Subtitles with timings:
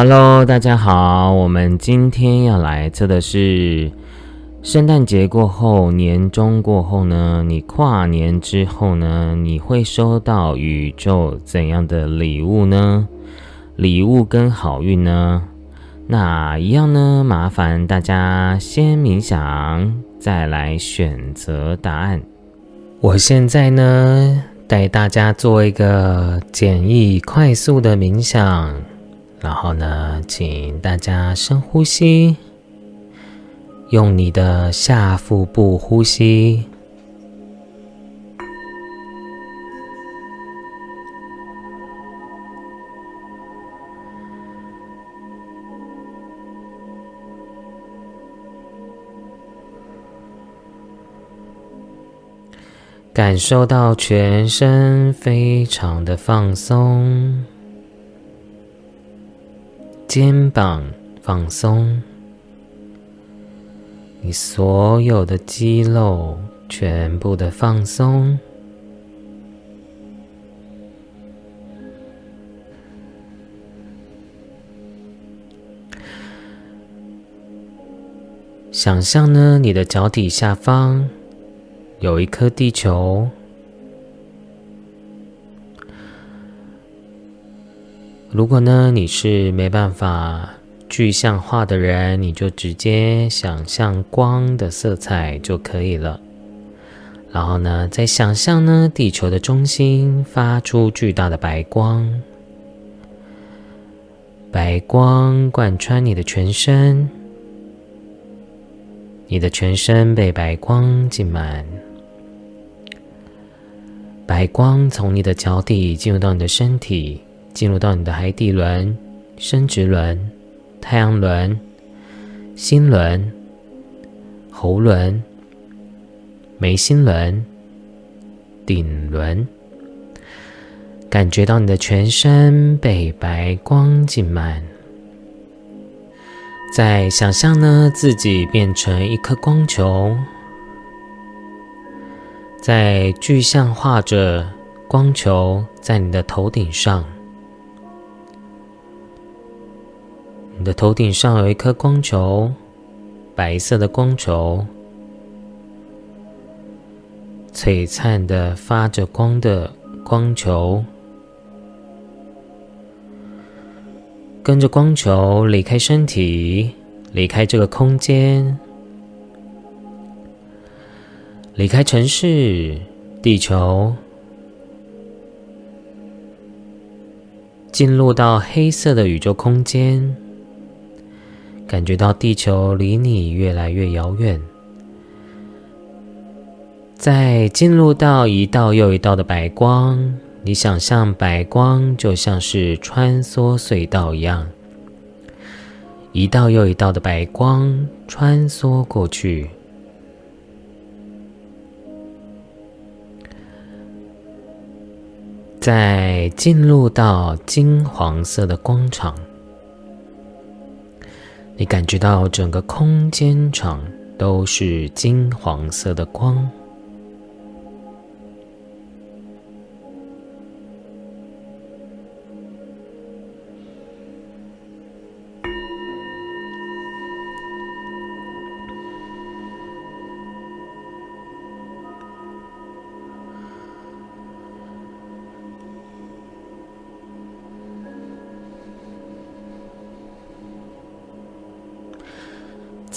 [0.00, 3.90] Hello，大家好，我们今天要来测的是
[4.62, 7.42] 圣诞节过后、年终过后呢？
[7.44, 9.34] 你跨年之后呢？
[9.34, 13.08] 你会收到宇宙怎样的礼物呢？
[13.74, 15.42] 礼物跟好运呢？
[16.06, 17.24] 那一样呢？
[17.26, 22.22] 麻烦大家先冥想，再来选择答案。
[23.00, 28.72] 我现在呢，带大家做一个简易、快速的冥想。
[29.40, 32.36] 然后呢，请大家深呼吸，
[33.90, 36.64] 用你的下腹部呼吸，
[53.12, 57.44] 感受到全身非常的放松。
[60.08, 60.82] 肩膀
[61.20, 62.02] 放松，
[64.22, 68.38] 你所有的肌肉全部的放松。
[78.72, 81.06] 想象呢，你的脚底下方
[82.00, 83.28] 有一颗地球。
[88.30, 90.50] 如果呢，你是没办法
[90.86, 96.20] 具象化的人，你就直接想象光的色彩就可以了。
[97.32, 102.20] 然后呢，再想象呢，地球的中心发出巨大的白光，
[104.52, 107.08] 白光贯穿你的全身，
[109.26, 111.64] 你的全身被白光浸满，
[114.26, 117.22] 白光从你的脚底进入到你的身体。
[117.58, 118.96] 进入到你的海底轮、
[119.36, 120.30] 生殖轮、
[120.80, 121.58] 太阳轮、
[122.54, 123.32] 心轮、
[124.48, 125.20] 喉轮、
[126.56, 127.44] 眉心轮、
[128.64, 129.44] 顶轮，
[131.10, 134.62] 感觉到你的全身被白光浸满。
[136.72, 140.16] 再想象呢，自己变成一颗光球，
[142.62, 144.48] 在具象化着
[144.86, 147.04] 光球在你的头顶上。
[150.58, 152.50] 你的头顶上有一颗光球，
[153.36, 154.66] 白色的光球，
[157.52, 160.84] 璀璨的发着光的光球，
[164.42, 166.72] 跟着光球离开身体，
[167.12, 168.58] 离开这个空间，
[171.54, 172.76] 离开城市，
[173.22, 173.94] 地球，
[177.70, 180.16] 进入到黑色的宇宙空间。
[181.68, 184.40] 感觉到地球离你越来越遥远，
[186.96, 194.48] 在进入到一道又一道的白光，你想象白光就像是穿梭隧道一样，
[196.12, 199.50] 一道又一道的白光穿梭过去，
[205.60, 209.14] 在进入到金黄色的光场。
[211.60, 213.82] 你感觉到整个空间场
[214.16, 216.48] 都是金黄色的光。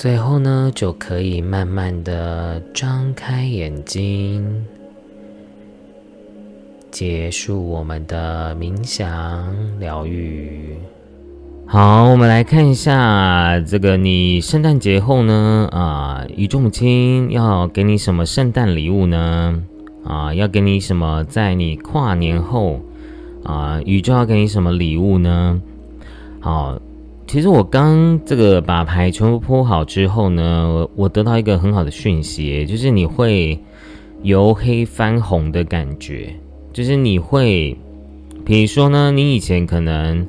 [0.00, 4.64] 最后呢，就可以慢慢的张开眼睛，
[6.90, 10.78] 结束我们的冥想疗愈。
[11.66, 19.62] 好，我们来看一下这个，你圣诞节后呢，啊，宇宙母亲要给你什么圣诞礼物呢？
[20.02, 21.22] 啊，要给你什么？
[21.24, 22.80] 在你跨年后，
[23.44, 25.60] 啊，宇宙要给你什么礼物呢？
[26.40, 26.80] 好。
[27.30, 33.56] 其实我刚这个把牌全部铺好之后呢，我得到一个很好的讯息，就是你会
[34.24, 36.34] 由黑翻红的感觉，
[36.72, 37.76] 就是你会，
[38.44, 40.26] 比如说呢，你以前可能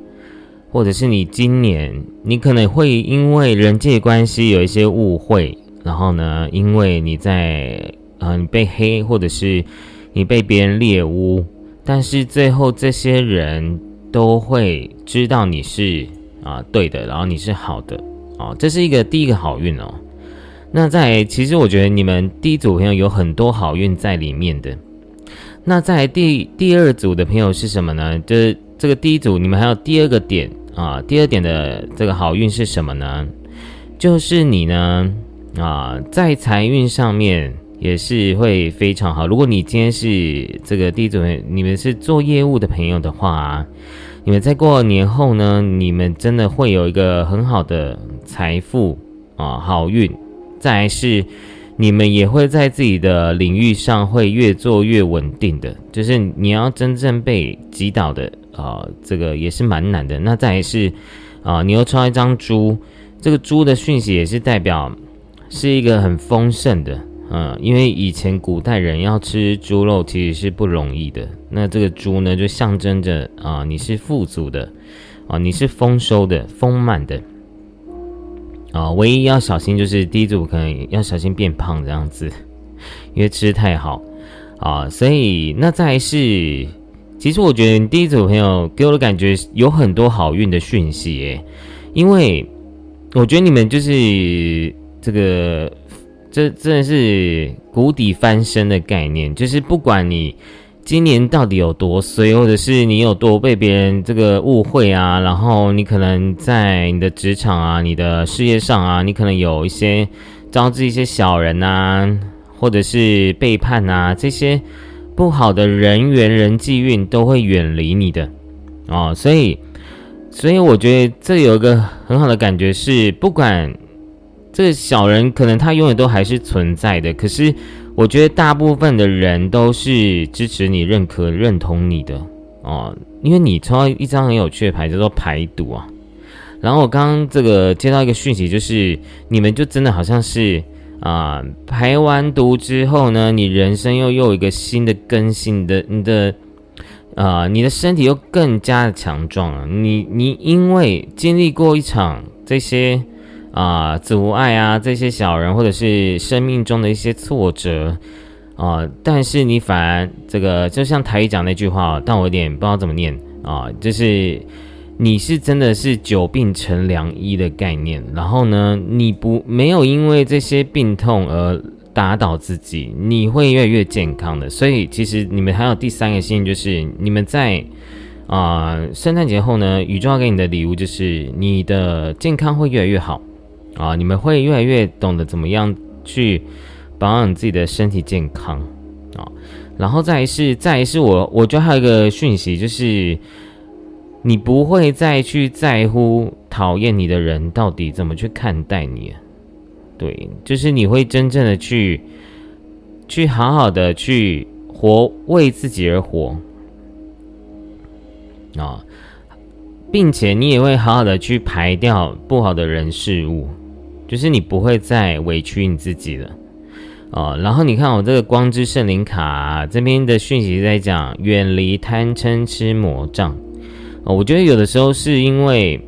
[0.70, 1.92] 或者是你今年
[2.22, 7.82] 你可能会因为人际关系有一些误会，然后呢，因为你在
[8.20, 9.64] 呃你被黑，或者是
[10.12, 11.44] 你被别人猎污，
[11.84, 13.80] 但是最后这些人
[14.12, 16.06] 都会知道你是
[16.42, 17.96] 啊对的，然后你是好的
[18.38, 19.94] 哦，这是一个第一个好运哦。
[20.70, 24.76] 那在其实我觉得你们第一组朋友有很多好运在里面的。
[25.64, 28.18] 那在第第二组的朋友是什么呢？
[28.20, 31.00] 就是这个第一组，你们还有第二个点啊。
[31.02, 33.26] 第二点的这个好运是什么呢？
[33.98, 35.14] 就是你呢
[35.58, 39.26] 啊，在财运上面也是会非常好。
[39.26, 43.66] 如果你今天是这个第一组，你们是做业务的朋友的话，
[44.22, 48.96] 你们在过年后呢，你们真的会有一个很好的财富
[49.36, 50.08] 啊，好运。
[50.60, 51.24] 再来是。
[51.78, 60.18] 你们也会在自己的领域上会越做越稳定的，就是你要真正被击倒的啊，这个也是蛮难的。
[60.20, 60.92] 那再来是
[61.42, 62.76] 啊，你又抽一张猪，
[63.22, 64.94] 这个猪的讯息也是代表
[65.48, 67.00] 是一个很丰盛的，
[67.34, 71.26] 嗯，因为以前古代人要吃猪肉其实是不容易的。
[71.48, 74.70] 那这个猪呢，就象征着啊，你是富足的，
[75.28, 77.18] 啊，你是丰收的、丰满的。
[78.72, 82.30] 啊，唯一要小心就是第一组可能要小心变胖这样子，
[83.14, 84.02] 因为吃太好
[84.58, 84.86] 啊。
[84.90, 86.66] 所以那再是，
[87.18, 91.44] 其实我觉得第一组朋友给我的感觉有很多好运的讯息耶，
[91.94, 92.46] 因为
[93.14, 95.70] 我觉得你们就是这个，
[96.32, 100.34] 这真的是谷底翻身的概念，就是不管你。
[100.84, 105.20] 今年到底有多衰，或者是你有多被别人这个误会啊？
[105.20, 110.08] 然后你可能在你的职场啊、你的事业上啊，你可能有一些
[110.50, 112.18] 招致一些小人啊，
[112.58, 114.60] 或者是背叛啊，这些
[115.14, 118.28] 不好的人缘、人际运都会远离你的
[118.88, 119.12] 哦。
[119.14, 119.56] 所以，
[120.32, 123.72] 所以我觉得这有一个很好的感觉是，不管
[124.52, 127.54] 这个小人可能他永远都还是存在的，可是。
[127.94, 132.18] 我觉得大部分的人都是支持你、认可、认同你的
[132.62, 135.86] 哦，因为你抽到一张很有趣的牌，叫做排毒啊。
[136.62, 140.64] 然后我刚刚这个接到一个讯息，就是你们就真的好像是
[141.00, 146.34] 啊，排完毒之后呢，你人生又又有一个新的更新的，你的
[147.14, 149.66] 啊，你的身体又更加的强壮了。
[149.66, 153.02] 你你因为经历过一场这些。
[153.52, 157.96] 啊，阻碍啊，这些小人或者是生命中的一些挫折
[158.56, 164.40] 啊，但是你反而这个就像台语讲那句话，但我有点不知道怎么念啊，就是
[164.96, 168.02] 你是真的是久病成良医的概念。
[168.14, 174.48] 然后呢，你不没有因为这些病痛而打倒自己，你会越来越健康的。
[174.48, 177.62] 所以其实你们还有第三个幸运，就是你们在
[178.28, 183.20] 啊圣诞节后呢，宇宙要给你的礼物就是你的健康会越来越好。
[183.76, 185.74] 啊，你们会越来越懂得怎么样
[186.04, 186.42] 去
[186.98, 188.60] 保养自己的身体健康
[189.16, 189.26] 啊，
[189.76, 193.18] 然后再是再是我我觉得还有一个讯息就是，
[194.22, 199.12] 你不会再去在乎讨厌你的人到底怎么去看待你，
[199.96, 202.00] 对，就是你会真正的去
[203.08, 206.36] 去好好的去活，为自己而活。
[208.58, 208.84] 啊，
[209.90, 213.48] 并且你也会好好的去排掉不好的人事物。
[214.12, 216.30] 就是你不会再委屈你自己了，
[217.12, 217.38] 哦。
[217.42, 223.34] 然后你看我这个光之圣灵卡这边的讯息在讲远离贪嗔痴魔障。
[224.04, 225.80] 哦，我觉得有的时候是因为，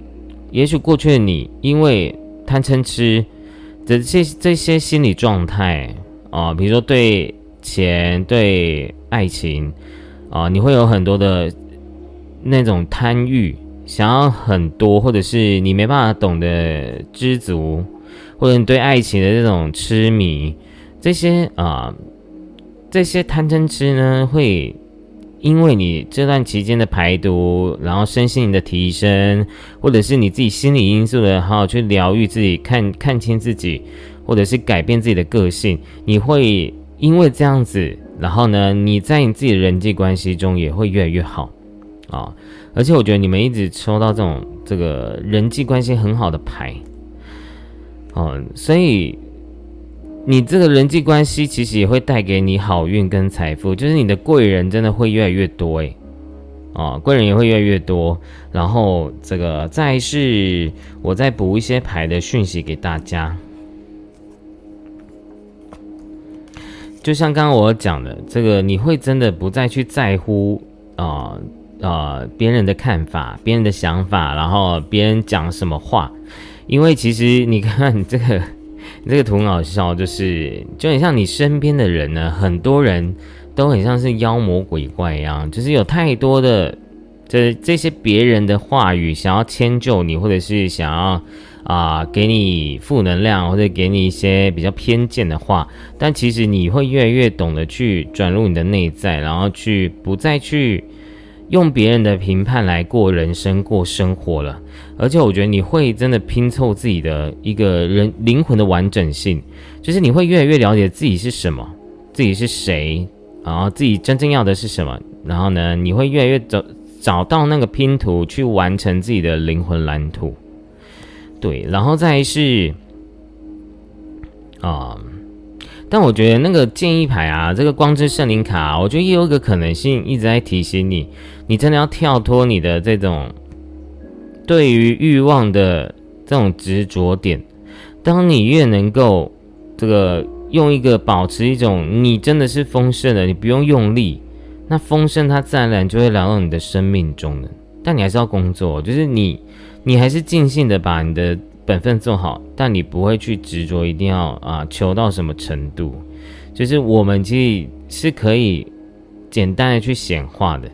[0.51, 3.23] 也许过去的你因为贪嗔痴
[3.85, 5.95] 的这这些心理状态
[6.31, 9.71] 啊，比如说对钱、对爱情
[10.31, 11.53] 啊，你会有很多的
[12.43, 13.55] 那种贪欲，
[13.85, 17.85] 想要很多，或者是你没办法懂得知足。
[18.39, 20.55] 或者你对爱情的这种痴迷，
[21.01, 21.95] 这些啊，
[22.91, 24.75] 这些贪嗔痴呢，会
[25.41, 29.47] 因为你这段期间的排毒，然后身心灵的提升，
[29.81, 33.83] 或者是你自己心理因素的好好去疗愈自己，看看清自己，
[34.25, 41.51] 或者是改变自己的个性，你会因为这样子，然后呢，你在你自己的人际关系中也会越来越好
[42.09, 42.35] 啊。
[42.75, 46.75] 而且我觉得你们一直抽到这种这个人际关系很好的牌。
[48.15, 49.19] 哦，所以
[50.25, 55.97] 你这个人际关系其实也会带给你好运跟财富，就是你的贵人真的会越来越多诶。
[56.75, 58.19] 哦，贵人也会越来越多。
[58.51, 60.71] 然后这个再是
[61.03, 63.37] 我再补一些牌的讯息给大家，
[67.03, 70.63] 就像刚刚我讲的，这个你会真的不再去在乎
[70.97, 71.37] 啊
[71.81, 76.11] 呃别人的看法、别人的想法，然后别人讲什么话。
[76.67, 78.43] 因为其实你看这个，
[79.09, 83.15] 这个图很好笑，就是就很像你身边的人呢，很多人
[83.55, 86.77] 都很像是妖魔鬼怪一样，就是有太多的
[87.29, 91.23] 这这些别人的话语想要迁就你，或者是想要。
[91.67, 95.67] 啊，给你负能量，或者给你一些比较偏见的话，
[95.97, 100.85] 但其实你会越来越懂得去转入你的内在，然后去不再去
[101.49, 104.61] 用别人的评判来过人生、过生活了。
[104.97, 109.43] 而且我觉得你会真的拼凑自己的一个人灵魂的完整性，
[109.83, 111.69] 就是你会越来越了解自己是什么，
[112.13, 113.07] 自己是谁，
[113.45, 116.65] 然后自己真正要的是什么，然后呢，你会越来越找
[117.01, 120.35] 找到那个拼图去完成自己的灵魂蓝图。
[121.41, 122.73] 对，然后再是
[124.61, 124.97] 啊，
[125.91, 131.09] 但我觉得那个建议牌啊，这个光之圣灵卡，我觉得也有一个可能性一直在提醒你，
[131.47, 133.31] 你真的要跳脱你的这种
[134.47, 135.95] 对于欲望的
[136.27, 137.43] 这种执着点。
[138.03, 139.31] 当你越能够
[139.77, 144.21] 这个用一个保持一种你真的是丰盛的，你不用用力，
[144.69, 147.49] 那丰盛它自然而然就会来到你的生命中的。
[147.83, 149.41] 但你还是要工作，就是你。
[149.87, 155.95] 你还是尽兴的把你的本分做好，但你不会去执着一定要啊求到什么程度。
[156.55, 158.67] 就是我们其实是可以
[159.31, 160.71] 简单的去显化的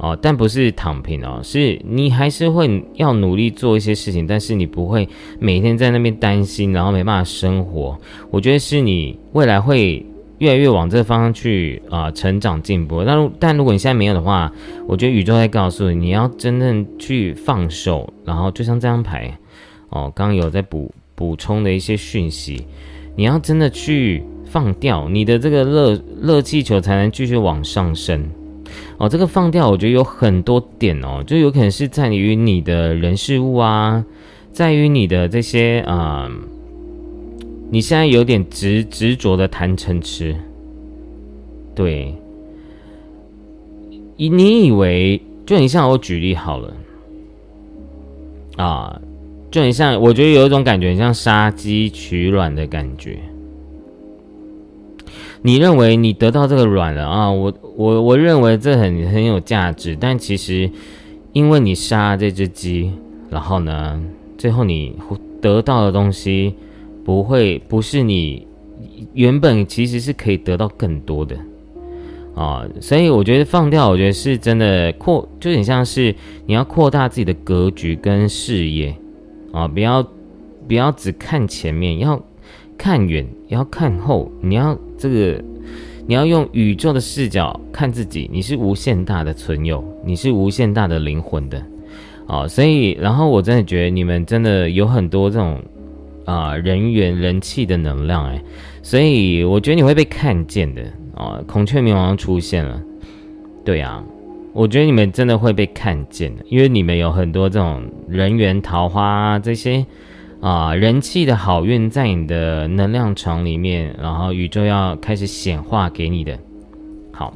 [0.00, 7.98] 哦，但不是躺平哦，是你还是会要努力做一些事情，但是你不会每天在那边担心，然后没办法生活。
[8.30, 10.04] 我觉得是你未来会。
[10.40, 13.04] 越来越往这个方向去啊，成长进步。
[13.04, 14.50] 但但如果你现在没有的话，
[14.86, 18.10] 我觉得宇宙在告诉你，你要真正去放手。
[18.24, 19.36] 然后就像这张牌
[19.90, 22.64] 哦，刚刚有在补补充的一些讯息，
[23.16, 28.26] 你要真的去放掉你的这个热热气球，才能继续往上升。
[29.00, 34.04] 哦，这个放掉，我觉得有很多点哦，就有可能是在于你的人事物啊，
[34.52, 36.30] 在于你的这些啊。
[37.72, 40.34] 你现在有点执执着的谈成痴，
[41.72, 42.14] 对，
[44.16, 46.74] 你你以为就很像我举例好了，
[48.56, 49.00] 啊，
[49.52, 53.18] 就很像，我觉得有一种感觉，很像杀鸡取卵的感觉。
[55.42, 57.30] 你认为你得到这个卵了啊？
[57.30, 60.70] 我我我认为这很很有价值，但其实
[61.32, 62.92] 因为你杀这只鸡，
[63.30, 64.00] 然后呢，
[64.36, 64.96] 最后你
[65.40, 66.54] 得到的东西。
[67.02, 68.46] 不会，不是你
[69.14, 71.34] 原本其实是可以得到更多的
[72.36, 76.14] 啊，所以我觉得放掉，我觉得是真的扩，就很像是
[76.46, 78.94] 你要扩大自己的格局跟视野
[79.50, 80.06] 啊，不要
[80.68, 82.22] 不要只看前面，要
[82.82, 85.44] 看远，也要看后，你要这个
[86.06, 91.62] 你要用宇宙的视角看自己，你是无限大的存有，你是无限大的灵魂的
[92.26, 95.60] 啊，所以然后我真的觉得你们真的有很多这种。
[96.26, 98.40] 啊，人缘人气的能量哎，
[98.82, 101.42] 所以我觉得你会被看见的啊。
[101.44, 102.80] 孔雀明王出现了，
[103.64, 104.04] 对啊，
[104.52, 109.84] 我觉得你们真的会被看见的，因为你们有很多这种人缘桃花啊这些
[110.40, 116.38] 啊人气的好运在你的能量场里面，然后宇宙要开始显化给你的。
[117.12, 117.34] 好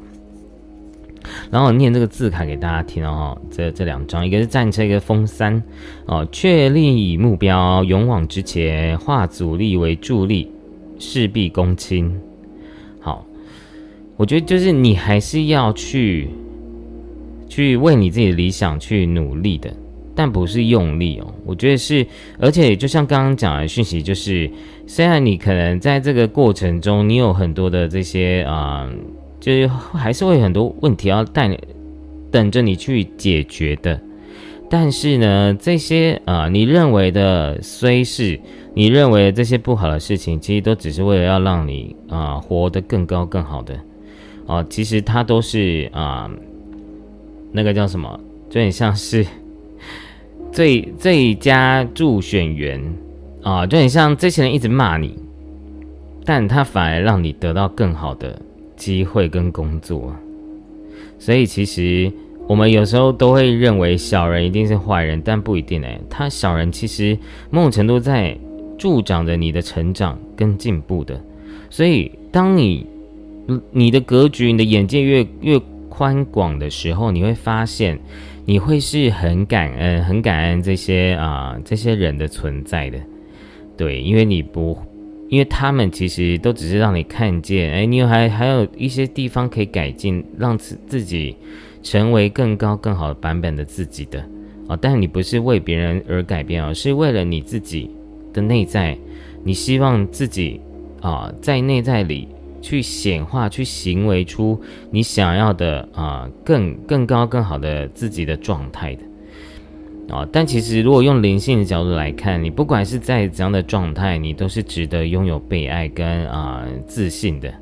[1.51, 5.63] 然后念这个字卡给大家听哦，这这两张，一个是战车，一个风三，
[6.07, 10.51] 哦，确立目标，勇往直前，化阻力为助力，
[10.99, 12.15] 事必躬亲。
[13.01, 13.25] 好，
[14.17, 16.29] 我觉得就是你还是要去，
[17.49, 19.75] 去为你自己的理想去努力的，
[20.15, 21.35] 但不是用力哦。
[21.45, 22.07] 我觉得是，
[22.39, 24.51] 而且就像刚刚讲的讯息，就是
[24.87, 28.89] 虽然你可能在这个过程中，你有很多的这些啊。
[29.41, 31.55] 就是还是会有很多问题要带
[32.31, 34.01] 等着你去解决的，
[34.71, 38.41] 但是呢，这些啊，你认为的虽是
[38.73, 43.79] 你认为这些不好的事情，其实都只是为了要让你啊活得更高更好的
[44.47, 46.31] 哦，其实它都是啊
[47.53, 49.27] 那个叫什么，就很像是
[50.55, 52.81] 最最佳助选员
[53.43, 55.19] 啊，就很像这些人一直骂你，
[56.25, 58.41] 但他反而让你得到更好的。
[58.77, 60.13] 机会跟工作，
[61.17, 62.13] 所以其实
[62.49, 65.99] 我们有时候都会认为小人一定是坏人，但不一定哎。
[66.11, 67.17] 他小人其实
[67.51, 68.37] 某种程度在
[68.77, 71.19] 助长着你的成长跟进步的。
[71.71, 72.85] 所以当你
[73.71, 77.99] 你的格局、你的眼界越越宽广的时候，你会发现
[78.45, 82.99] 你会是很感恩、很感恩这些啊这些人的存在的。
[83.77, 84.79] 对，因为你不。
[85.31, 91.35] 因为他们其实都只是让你看见，哎，你有还还有一些地方可以改进，让自自己
[91.83, 94.21] 成为更高更好的版本的自己的
[94.69, 94.79] 啊。
[94.81, 97.91] 但你不是为别人而改变而是为了你自己
[98.33, 98.97] 的内在，
[99.43, 100.61] 你希望自己
[101.01, 102.29] 啊在内在里
[102.65, 104.59] 去显化，去行为出
[104.91, 109.03] 你想要的啊更更高更好的自己的状态的。
[110.15, 117.53] 啊，但其实如果用灵性的角度来看，你不管是在怎样的状态，你都是值得拥有被爱跟啊自信的，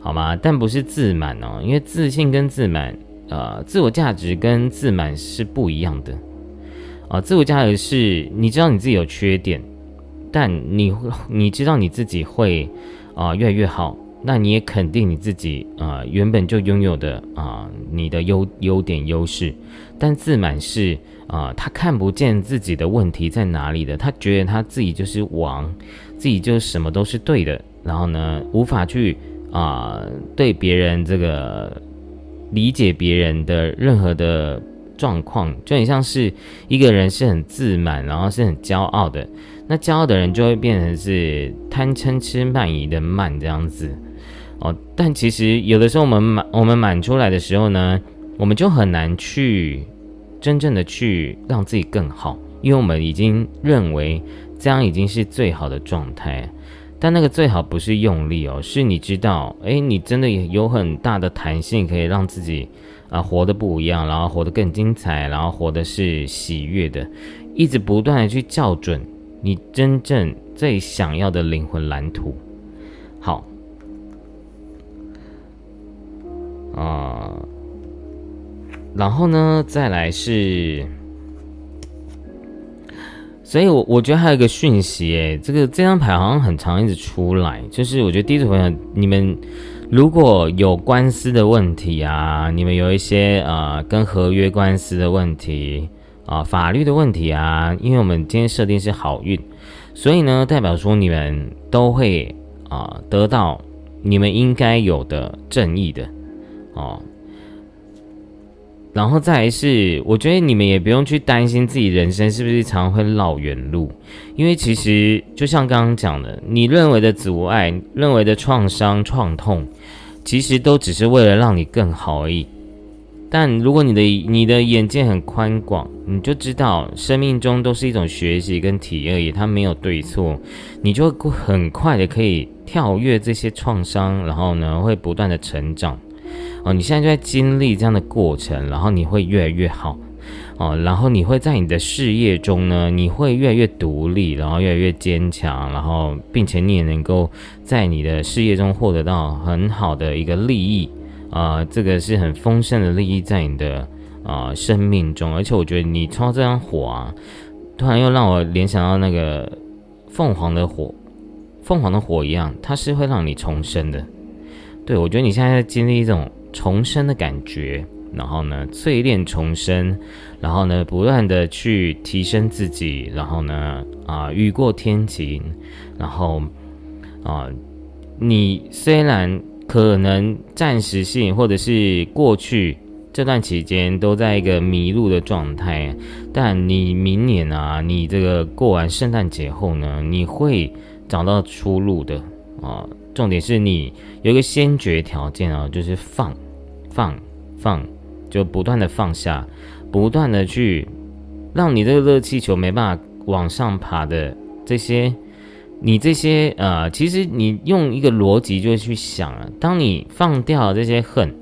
[0.00, 0.34] 好吗？
[0.34, 2.96] 但不是自满哦，因为自信跟自满，
[3.28, 6.14] 呃，自我价值跟自满是不一样的。
[7.08, 9.62] 啊，自我价值是你知道你自己有缺点，
[10.30, 10.94] 但你
[11.28, 12.68] 你知道你自己会
[13.14, 19.54] 啊越来越好，那你也肯定你自己啊原本就拥有的啊你的优优点优势，
[19.98, 20.98] 但自满是。
[21.28, 25.70] 啊，他看不见自己的问题在哪里的，他觉得他自己就是王，
[26.16, 29.14] 自己就什么都是对的，然后呢，无法去
[29.52, 30.02] 啊
[30.34, 31.82] 对别人这个
[32.50, 34.58] 理解别人的任何的
[34.96, 36.32] 状况，就很像是
[36.66, 39.28] 一个人是很自满，然后是很骄傲的，
[39.66, 43.94] 那骄傲的人就会变成是贪嗔痴慢疑的慢这样子
[44.60, 44.74] 哦。
[44.96, 48.00] 但其实有的时候我们满我们满出来的时候呢，
[48.36, 49.84] 我们就很难去。
[50.40, 54.22] 真正的去让自己更好，因为我们已经认为
[54.56, 56.48] 这样已经是最好的状态，
[57.00, 62.68] 但那个最好不是用力哦，是你知道，哎，你真的有很大的弹性，可以让自己
[63.08, 67.04] 啊活得不一样，然后活得更精彩，然后活的是喜悦的，
[67.52, 69.04] 一直不断的去校准
[69.42, 72.32] 你真正最想要的灵魂蓝图。
[76.74, 77.32] 啊。
[78.94, 80.84] 然后呢，再来是，
[83.44, 89.38] 所以我我觉得还有一个讯息，诶，这个这张牌好像很长一直出来，就是我觉得第一组朋友，你们
[89.88, 95.88] 如果有官司的问题啊，你们有一些呃跟合约官司的问题
[96.26, 99.38] 啊，法律的问题啊，因为我们今天设定是好运，
[99.94, 102.34] 所以呢，代表说你们都会
[102.68, 103.60] 啊得到
[104.02, 106.08] 你们应该有的正义的
[106.78, 107.02] 哦。
[108.94, 113.92] 然后再来是，我觉得你们也不用去担心自己人生是不是常常会绕远路，
[114.34, 119.64] 因为其实就像刚刚讲的，你认为的阻碍、认为的创伤、创痛，
[120.24, 122.46] 其实都只是为了让你更好而已。
[123.30, 130.40] 但如果你的你的眼界很宽广，你就知道生命中都是一种学习跟体验而已，它没有对错，
[130.82, 135.96] 你就很快的可以跳跃这些创伤，然后呢，会不断的成长。
[136.64, 139.96] 哦，你现在就在经历这样的过程，然后你会越来越好，
[140.56, 147.30] 哦，然后你会在你的事业中呢，你会越来越独立，然后越来越坚强，然后并且你也能够
[147.62, 150.90] 在你的事业中获得到很好的一个利益，
[151.30, 153.88] 啊，这个是很丰盛的利益在你的
[154.24, 157.14] 啊生命中，而且我觉得你抽这张火啊，
[157.76, 159.50] 突然又让我联想到那个
[160.08, 160.92] 凤凰的火，
[161.62, 164.04] 凤凰的火一样，它是会让你重生的。
[164.88, 166.26] 对我觉得你现在在经历一种。
[166.50, 169.94] 重生的感觉，然后呢，淬炼重生，
[170.40, 175.42] 然后呢，不断的去提升自己，然后呢，啊，雨过天晴，
[175.98, 176.42] 然后
[177.22, 177.50] 啊，
[178.18, 182.78] 你虽然可能暂时性或者是过去
[183.12, 185.94] 这段期间都在一个迷路的状态，
[186.32, 190.72] 但你明年啊，你这个过完圣诞节后呢，你会
[191.06, 192.16] 找到出路的
[192.62, 192.88] 啊。
[193.18, 196.32] 重点是你有一个先决条件啊，就是放，
[196.88, 197.18] 放，
[197.58, 197.84] 放，
[198.30, 199.44] 就不断的放下，
[199.90, 200.86] 不断的去
[201.52, 205.12] 让你这个热气球没办法往上爬的这些，
[205.80, 211.34] 你这些呃，其实你用一个逻辑就去想啊，当你放掉这些恨，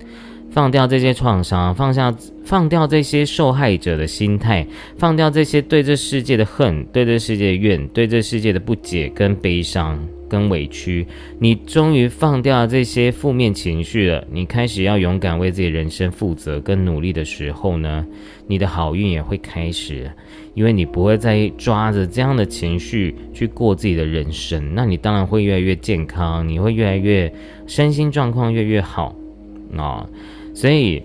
[0.50, 2.10] 放掉这些创伤，放下
[2.42, 10.02] 放掉这些受害者的心态，放掉这些对这世界的恨，对这世界的怨，对这世界的不解跟悲伤。
[10.28, 11.06] 跟委屈，
[11.38, 14.26] 你终于放掉这些负面情绪了。
[14.30, 18.06] 你开始要勇敢为自己人生负责跟努力的时候呢，
[18.46, 20.10] 你的好运也会开始，
[20.54, 24.74] 因为你不会再抓着这样的情绪去过自己的人生。
[24.74, 27.32] 那你当然会越来越健康，你会越来越
[27.66, 29.14] 身心状况越来越好
[29.76, 30.08] 啊。
[30.54, 31.02] 所以，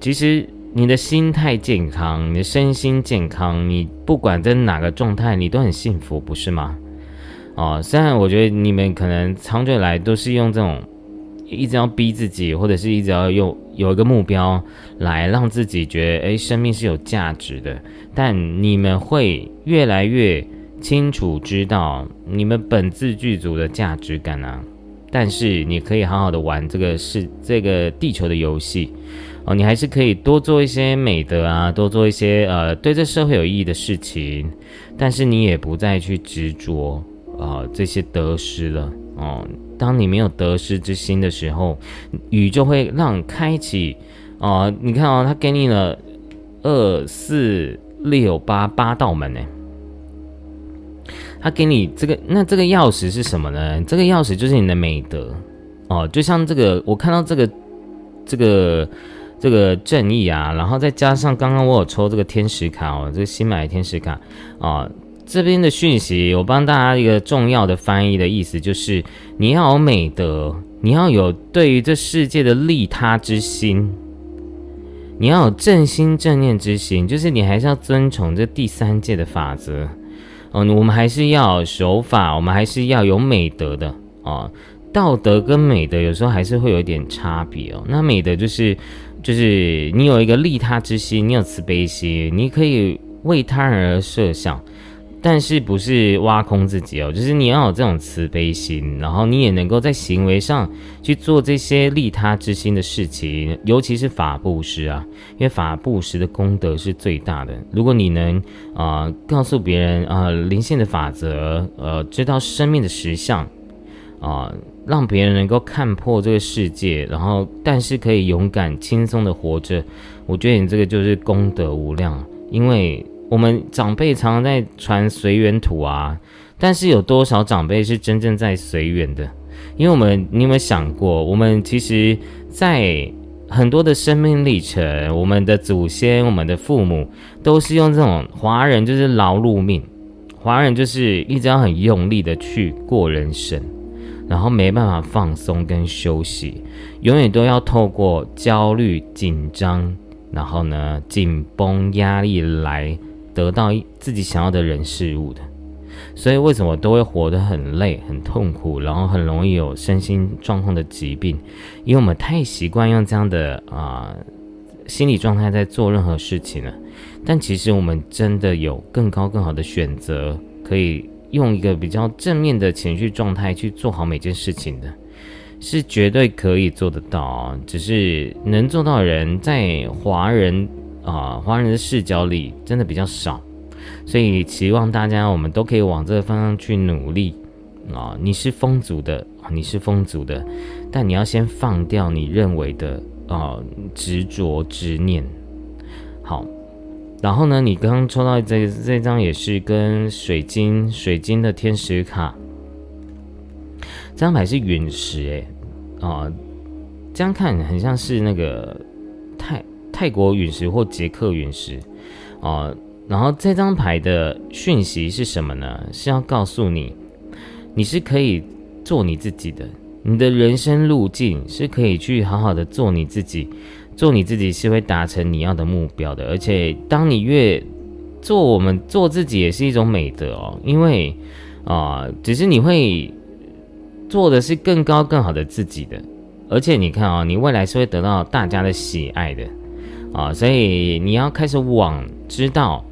[0.00, 6.76] 其实你的心态健康，你的身心健康，你不管在哪个状态，你都很幸福，不是吗？
[7.60, 10.82] 哦，虽然我觉得你们可能长久以来都是用这种
[11.46, 14.64] 一直要逼自己，或者是一直要用有一个目标
[14.96, 17.78] 来让自己觉得，哎，生命是有价值的。
[18.14, 20.42] 但你们会越来越
[20.80, 24.58] 清楚知道你们本自具足的价值感啊。
[25.10, 28.90] 但是你可以好好的玩这个是这个地球的游戏。
[29.44, 34.50] 哦，你还是可以多做一些美德啊，多做一些呃对这社会有意义的事情，
[34.96, 37.04] 但是你也不再去执着
[37.40, 39.46] 啊这些得失了哦。
[39.78, 41.78] 当你没有得失之心的时候，
[42.28, 43.96] 宇宙会让开启
[44.38, 44.72] 哦。
[44.80, 45.98] 你看哦，他给你了
[46.62, 49.40] 二四六八八道门呢，
[51.40, 53.82] 他给你这个，那这个钥匙是什么呢？
[53.84, 55.34] 这个钥匙就是你的美德
[55.88, 57.50] 哦，就像这个，我看到这个
[58.26, 58.88] 这个。
[59.42, 64.20] 这个正义啊，然后再加上刚刚我有抽这个天使卡哦，这个新买的天使卡
[64.58, 64.86] 啊，
[65.30, 69.04] 这边的讯息我帮大家一个重要的翻译的意思就是，
[69.38, 73.88] 你要有美德，你要有对于这世界的利他之心，
[75.18, 79.88] 你要有正心正念之心，就是你还是要遵从这第三界的法则
[80.50, 84.50] 哦，我们还是要守法，我们还是要有美德的哦。
[84.92, 87.84] 道德跟美德有时候还是会有点差别哦。
[87.86, 88.76] 那美德就是。
[89.22, 94.58] 就是你有一个利他之心，你有慈悲心，你可以为他人而设想，
[95.22, 97.12] 但是不是挖空自己哦。
[97.12, 100.70] 就是你要有这种慈悲心，然后你也能够在行为上
[101.02, 107.54] 去做这些利他之心的事情，尤其是法布施啊，因为法布施的功德是最大的。
[107.70, 108.42] 如果你能
[108.74, 113.48] 啊告诉别人啊灵性的法则，呃，知道生命的实相
[114.20, 114.52] 啊。
[114.86, 119.84] 让别人能够看破这个世界，然后但是可以勇敢轻松的活着，
[120.26, 122.24] 我觉得你这个就是功德无量。
[122.50, 126.18] 因为我们长辈常常在传随缘图啊，
[126.58, 129.30] 但是有多少长辈是真正在随缘的？
[129.76, 133.08] 因为我们你有没有想过，我们其实，在
[133.48, 137.08] 很多的生命历程，我们的祖先、我们的父母
[137.40, 139.80] 都是用这种华人就是劳碌命，
[140.36, 143.62] 华人就是一直要很用力的去过人生。
[144.28, 146.62] 然后没办法放松跟休息，
[147.00, 149.96] 永远都要透过焦虑、紧张，
[150.30, 152.96] 然后呢紧绷、压力来
[153.34, 155.40] 得到自己想要的人事物的。
[156.14, 161.38] 所以为什么都会活得很累、很痛苦，然后很容易有身心状况的疾病？
[161.84, 164.14] 因为我们太习惯用这样的啊
[164.86, 166.72] 心理状态在做任何事情了。
[167.24, 171.08] 但其实我们真的有更高、更好的选择可以。
[171.30, 174.92] 用一个比较正面的情绪状态去做好每件事情的，
[175.60, 177.56] 是绝对可以做得到！
[177.64, 180.68] 只是能做到的人，在华人
[181.04, 183.40] 啊华人的视角里真的比较少，
[184.06, 187.34] 所以期望大家我们都可以往这个方向去努力
[187.92, 188.16] 啊！
[188.20, 190.44] 你是风族的，你是风族的，
[190.92, 193.58] 但你要先放掉你认为的啊
[193.94, 195.24] 执着执念，
[196.22, 196.46] 好。
[197.22, 202.34] 然后呢，你刚刚抽到这这张也是跟水晶水晶的天使卡，
[204.14, 205.44] 这张牌是陨石
[206.00, 206.32] 哎，啊，
[207.12, 208.74] 这样看很像是那个
[209.36, 211.78] 太泰国陨石或捷克陨石
[212.40, 212.74] 啊。
[213.08, 215.80] 然后这张牌的讯息是什么呢？
[215.92, 216.94] 是要告诉你，
[217.74, 218.42] 你是可以
[218.84, 219.68] 做你自己的，
[220.02, 223.48] 你的人生路径是可以去好好的做你自己。
[223.96, 227.62] 做你自己是会达成你要的目标的，而且当你越
[228.22, 230.58] 做，我们做自己也是一种美德哦。
[230.64, 231.14] 因为
[231.64, 233.12] 啊，只是你会
[234.08, 236.00] 做的是更高更好的自己的，
[236.48, 239.42] 而且你看啊，你未来是会得到大家的喜爱的
[240.12, 242.84] 啊，所以你要开始往知道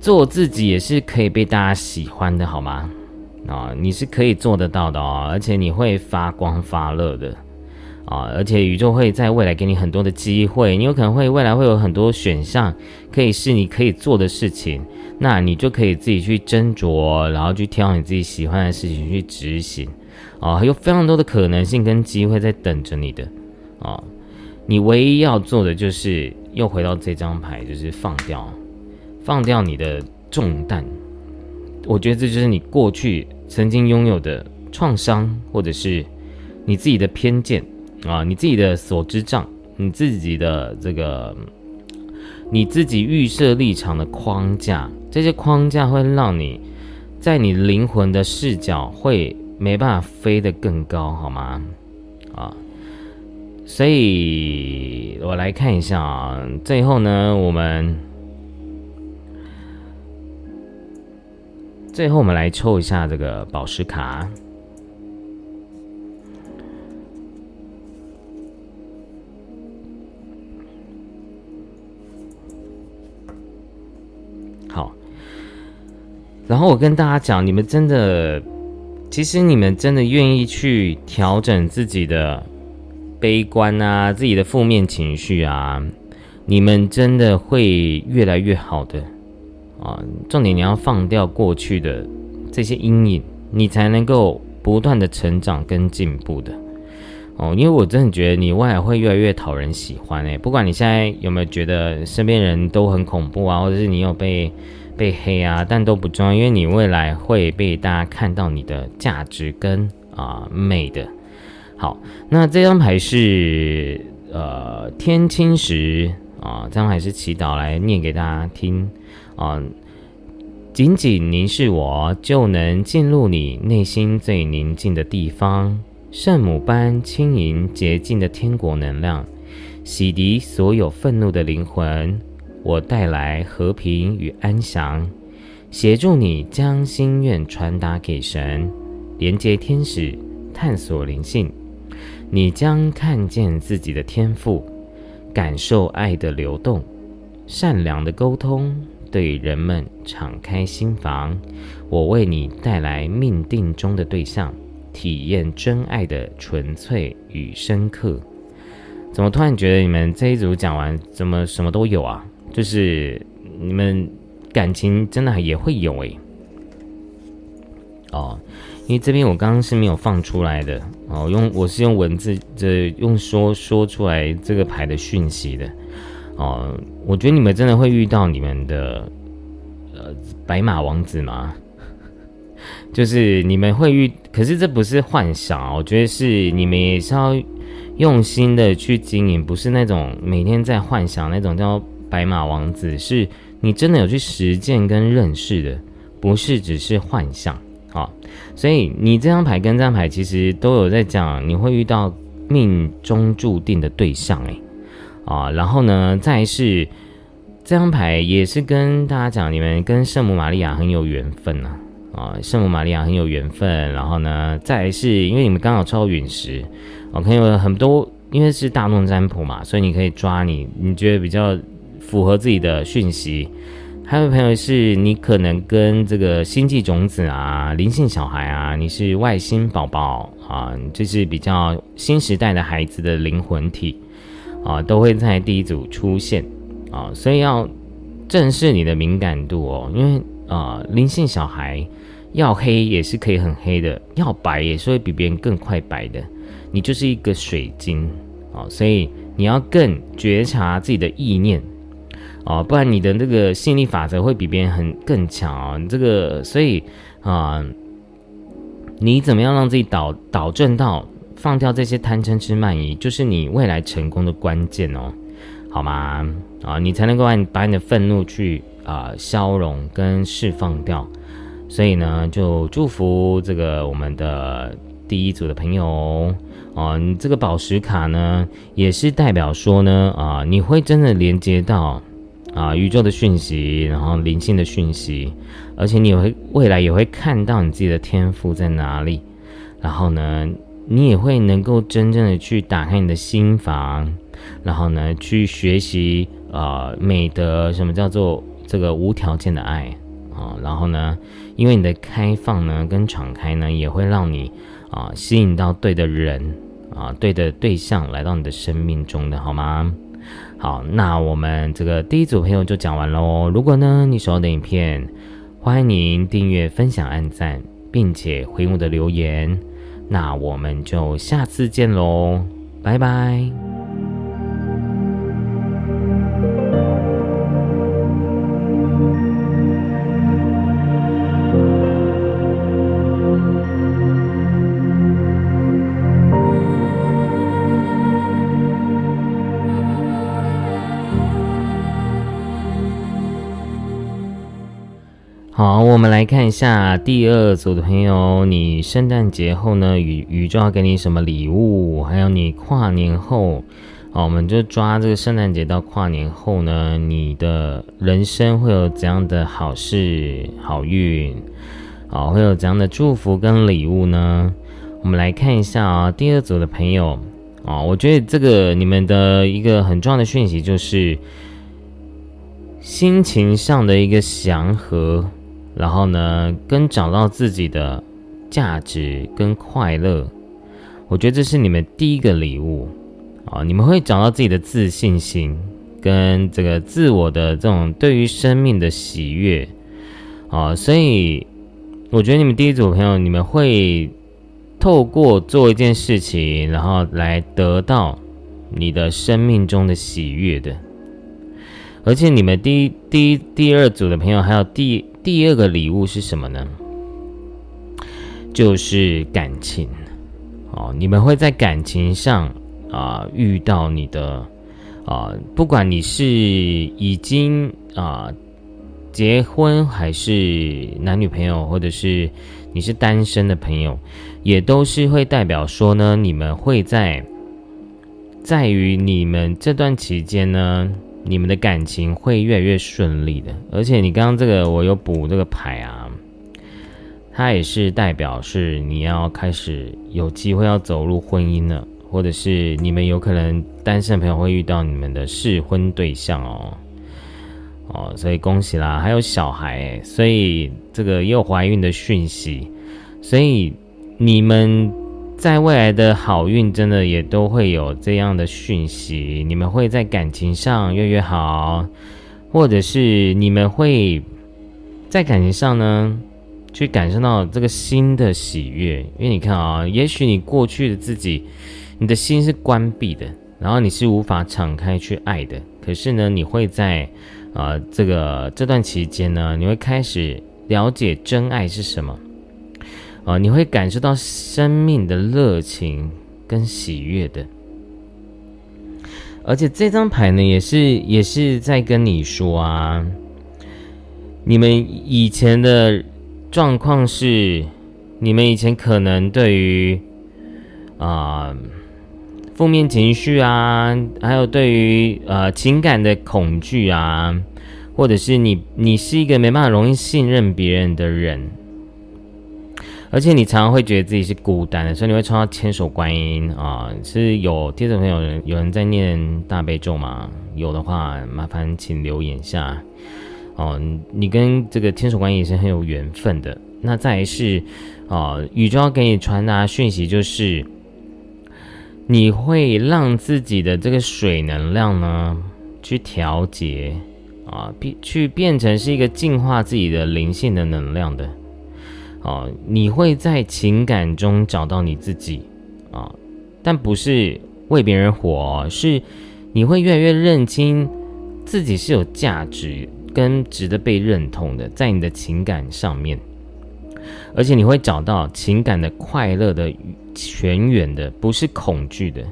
[0.00, 2.90] 做自己也是可以被大家喜欢的，好吗？
[3.46, 7.34] 啊，你是可以做得到的哦，而且你会发光发热的。
[8.06, 12.74] 啊，而且宇宙会在未来给你很多的机会，你有可能会未来会有很多选项，
[13.12, 14.82] 可以是你可以做的事情，
[15.20, 19.88] 那你就可以自己去斟酌，然后去挑你自己喜欢的事情去执行。
[20.40, 23.22] 啊，有非常多的可能性跟机会在等着你的。
[23.78, 24.02] 啊，
[24.70, 28.48] 你唯一要做的就是又回到这张牌，就是放掉，
[29.24, 30.84] 放掉你的重担。
[31.86, 36.06] 我觉得这就是你过去曾经拥有的创伤，或者是
[36.64, 37.64] 你自己的偏见。
[38.06, 39.44] 啊，你自己的所知障，
[39.76, 41.36] 你自己的这个，
[42.48, 46.60] 你自己预设立场的框架，这些框架会让你
[47.18, 51.60] 在你灵魂的视角会没办法飞得更高，好吗？
[52.36, 52.56] 啊，
[53.72, 57.96] 所以我来看一下啊，最后呢，我们
[61.90, 64.28] 最后我们来抽一下这个宝石卡。
[74.68, 74.92] 好
[76.46, 78.42] 然后我跟大家讲，你们真的，
[79.10, 82.44] 其实你们真的愿意去调整自己的
[83.20, 85.80] 悲观啊，自己的负面情绪啊，
[86.46, 89.00] 你们真的会越来越好的
[89.78, 90.02] 啊。
[90.28, 92.06] 重点你要放掉过去的
[92.50, 96.52] 这些阴影，你才能够不断的成长跟进步的
[97.36, 97.54] 哦。
[97.56, 104.50] 因为我真的觉得你未来会越来越讨人喜欢诶，不管你现在有没有觉得身边人都很恐怖啊，或者是你有被
[104.96, 111.06] 被黑啊，但都不重要，因为你未来会被大家看到你的价值跟啊美的。
[111.80, 113.98] 好，那这张牌是
[114.30, 118.86] 呃天青石啊，这张牌是祈祷来念给大家听
[119.34, 119.62] 啊。
[120.74, 129.24] 仅仅凝视我，就能进入你内心最宁静的地方，圣母般轻盈洁净的天国能量，
[129.82, 132.20] 洗涤所有愤怒的灵魂。
[132.62, 135.08] 我带来和平与安详，
[135.70, 138.70] 协助你将心愿传达给神，
[139.16, 140.14] 连接天使，
[140.52, 141.50] 探索灵性。
[142.32, 144.64] 你将看见自己的天赋，
[145.34, 146.80] 感受爱的流动，
[147.48, 148.72] 善良的沟通，
[149.10, 151.36] 对人们敞开心房。
[151.88, 154.54] 我为你带来命定中的对象，
[154.92, 158.20] 体验真爱的纯粹与深刻。
[159.12, 162.24] 怎么突然觉得你们这一组讲完，怎么什么都有啊？
[162.52, 163.20] 就是
[163.58, 164.08] 你们
[164.52, 166.16] 感情真的也会有诶。
[168.12, 168.38] 哦。
[168.90, 175.70] 因为这边我刚刚是没有放出来的哦，用我是用文字这用说说出来这个牌的讯息的
[176.34, 176.76] 哦，
[177.06, 179.08] 我觉得你们真的会遇到你们的
[179.94, 180.12] 呃
[180.44, 181.54] 白马王子吗？
[182.92, 187.32] 就是你们会遇，可是这不是幻想，我觉得是你们也是要
[187.96, 193.28] 用心的去经营，不是那种每天在幻想那种叫白马王子，是
[193.60, 195.78] 你真的有去实践跟认识的，
[196.20, 197.56] 不是只是幻想。
[197.92, 198.12] 好，
[198.54, 202.14] 所以你这张牌跟这张牌其实都有在讲，你会遇到
[202.48, 204.60] 命中注定的对象，诶。
[205.24, 206.86] 啊，然后呢，再是
[207.62, 211.68] 这张牌也是跟大家讲，你们跟圣母玛利亚很有缘分呐，
[212.12, 216.64] 啊，圣母玛利亚很有缘分，然后呢，再是因为你们刚好抽到陨石，
[217.12, 221.56] 我看有很多，因为是大众占卜嘛，所以你可以抓你你觉得比较
[222.00, 223.48] 符合自己的讯息。
[224.10, 233.96] 还有朋友是你可能跟这个星际种子啊、灵性小孩啊，你是外星宝宝啊，就是比较新时代的孩子的灵魂体
[234.64, 236.44] 啊，都会在第一组出现
[236.90, 237.68] 啊，所以要
[238.28, 241.86] 正视你的敏感度哦，因为啊，灵性小孩
[242.32, 246.20] 要黑也是可以很黑的，要白也是会比别人更快白的，
[246.72, 248.10] 你就是一个水晶
[248.52, 251.62] 啊，所以你要更觉察自己的意念。
[252.46, 255.78] 哦，不然你的那个吸引力法则会比别人很更强哦。
[255.78, 256.82] 你这个，所以
[257.20, 257.62] 啊，
[258.98, 265.12] 你怎么样让自己导导正到放掉这些贪嗔痴慢疑，就是你未来成功的关键哦，
[265.70, 266.26] 好吗？
[266.62, 271.06] 啊，你才能够把你把你的愤怒去啊消融跟释放掉。
[271.68, 274.74] 所以呢，就祝福这个我们的
[275.06, 276.34] 第一组的朋友
[276.74, 276.98] 哦。
[276.98, 282.02] 你这个宝石卡呢，也是代表说呢，啊，你会真的连接到。
[282.54, 285.32] 啊，宇宙的讯息，然后灵性的讯息，
[285.76, 289.20] 而且你会未来也会看到你自己的天赋在哪里，
[289.80, 290.48] 然后呢，
[290.86, 294.12] 你也会能够真正的去打开你的心房，
[294.62, 299.94] 然后呢，去学习啊美德，什么叫做这个无条件的爱。
[300.32, 301.18] 啊，然后呢，
[301.56, 304.50] 因为你的开放呢跟敞开呢，也会让你
[304.90, 306.56] 啊吸引到对的人
[306.94, 309.92] 啊对的对象来到你的生命中的，好吗？
[310.60, 313.48] 好，那我们这个第一组朋友就讲完喽。
[313.48, 315.08] 如果呢你喜欢的影片，
[315.58, 319.58] 欢迎您订阅、分享、按赞，并且回我的留言。
[320.06, 322.44] 那我们就下次见喽，
[322.82, 323.69] 拜拜。
[345.90, 352.04] 我们来看一下第二组的朋友，你圣诞节后呢，宇宇宙要给你什么礼物？
[352.04, 353.64] 还有你跨年后，
[354.12, 361.34] 好，我们就抓这个圣诞节到跨年后呢，你的人生会有怎样的好事、好运？
[362.06, 364.54] 好，会有怎样的祝福跟礼物呢？
[365.02, 367.18] 我们来看一下啊，第二组的朋友
[367.64, 371.18] 啊，我觉得这个你们的一个很重要的讯息就是
[372.80, 375.28] 心情上的一个祥和。
[375.74, 378.02] 然后呢，跟找到自己的
[378.50, 380.28] 价值跟快乐，
[381.08, 382.88] 我觉得这是你们第一个礼物
[383.46, 385.56] 啊，你们会找到自己的自信心
[386.00, 389.68] 跟这个自我的这种对于生命的喜悦
[390.48, 391.46] 啊，所以
[392.10, 394.10] 我觉得你们第一组朋友，你们会
[394.78, 398.18] 透过做一件事情，然后来得到
[398.70, 400.76] 你的生命中的喜悦的。
[402.02, 406.66] 而且你们第一、第一、第二组的朋友，还有第第二个礼物是什么呢？
[408.54, 409.88] 就是感情。
[410.72, 412.52] 哦，你们会在感情上
[412.90, 414.46] 啊遇到你的
[415.04, 418.32] 啊，不管你是已经啊
[419.12, 422.30] 结婚，还是男女朋友，或者是
[422.72, 423.98] 你是单身的朋友，
[424.42, 427.24] 也都是会代表说呢，你们会在
[428.42, 430.90] 在于你们这段期间呢。
[431.22, 436.10] 你们的感情会越来越顺利的，而且你刚刚这个我有补这个牌啊，
[437.32, 446.74] 它也是代表是你要开始有机会要走入婚姻了，或者是你们有可能单身的朋友会遇到你们的适婚对象哦，
[447.88, 452.70] 哦，所以恭喜啦，还有小孩，所以这个也有怀孕的讯息，
[453.20, 453.72] 所以
[454.16, 454.92] 你们。
[455.40, 459.42] 在未来的好运，真的也都会有这样的讯息。
[459.48, 461.86] 你们会在感情上越越好，
[462.52, 464.20] 或者是你们会
[465.08, 466.20] 在感情上呢，
[466.74, 469.00] 去感受到这个新的喜悦。
[469.18, 471.42] 因为你看啊，也许你过去的自己，
[471.98, 473.26] 你的心是关闭的，
[473.58, 475.58] 然后你是无法敞开去爱的。
[475.80, 477.08] 可是呢，你会在
[477.54, 480.38] 啊这个这段期间呢，你会开始
[480.68, 482.14] 了解真爱是什么。
[483.30, 486.10] 啊，你会感受到生命的热情
[486.46, 487.46] 跟喜悦的，
[489.44, 493.06] 而且这张牌呢，也是也是在跟你说啊，
[494.44, 496.04] 你们以前的
[496.50, 497.64] 状况是，
[498.18, 500.00] 你们以前可能对于
[500.98, 501.56] 啊
[502.54, 507.40] 负面情绪啊，还有对于呃情感的恐惧啊，
[507.94, 511.48] 或者是你你是一个没办法容易信任别人的人。
[513.12, 520.30] 而且你常常会觉得自己是孤单的，所以你会唱到千手观音啊，是有听众朋友有人在念大悲咒吗？
[520.54, 522.80] 有的话，麻烦请留言下。
[523.56, 523.80] 哦，
[524.12, 526.56] 你跟这个千手观音也是很有缘分的。
[526.80, 527.62] 那再是，
[528.08, 530.64] 啊，宇宙要给你传达讯息，就是
[532.06, 535.36] 你会让自己的这个水能量呢，
[535.82, 536.94] 去调节
[537.44, 541.28] 啊，变去变成是一个净化自己的灵性的能量的。
[542.22, 545.42] 哦，你会在情感中找到你自己
[545.90, 546.14] 啊，
[546.62, 549.00] 但不是为别人活，是
[549.52, 550.88] 你会越来越认清
[551.46, 556.18] 自己是有价值跟值得被认同的，在你的情感上面，
[557.34, 559.72] 而且你会找到情感的快乐的
[560.14, 562.22] 泉源的，不是恐惧的。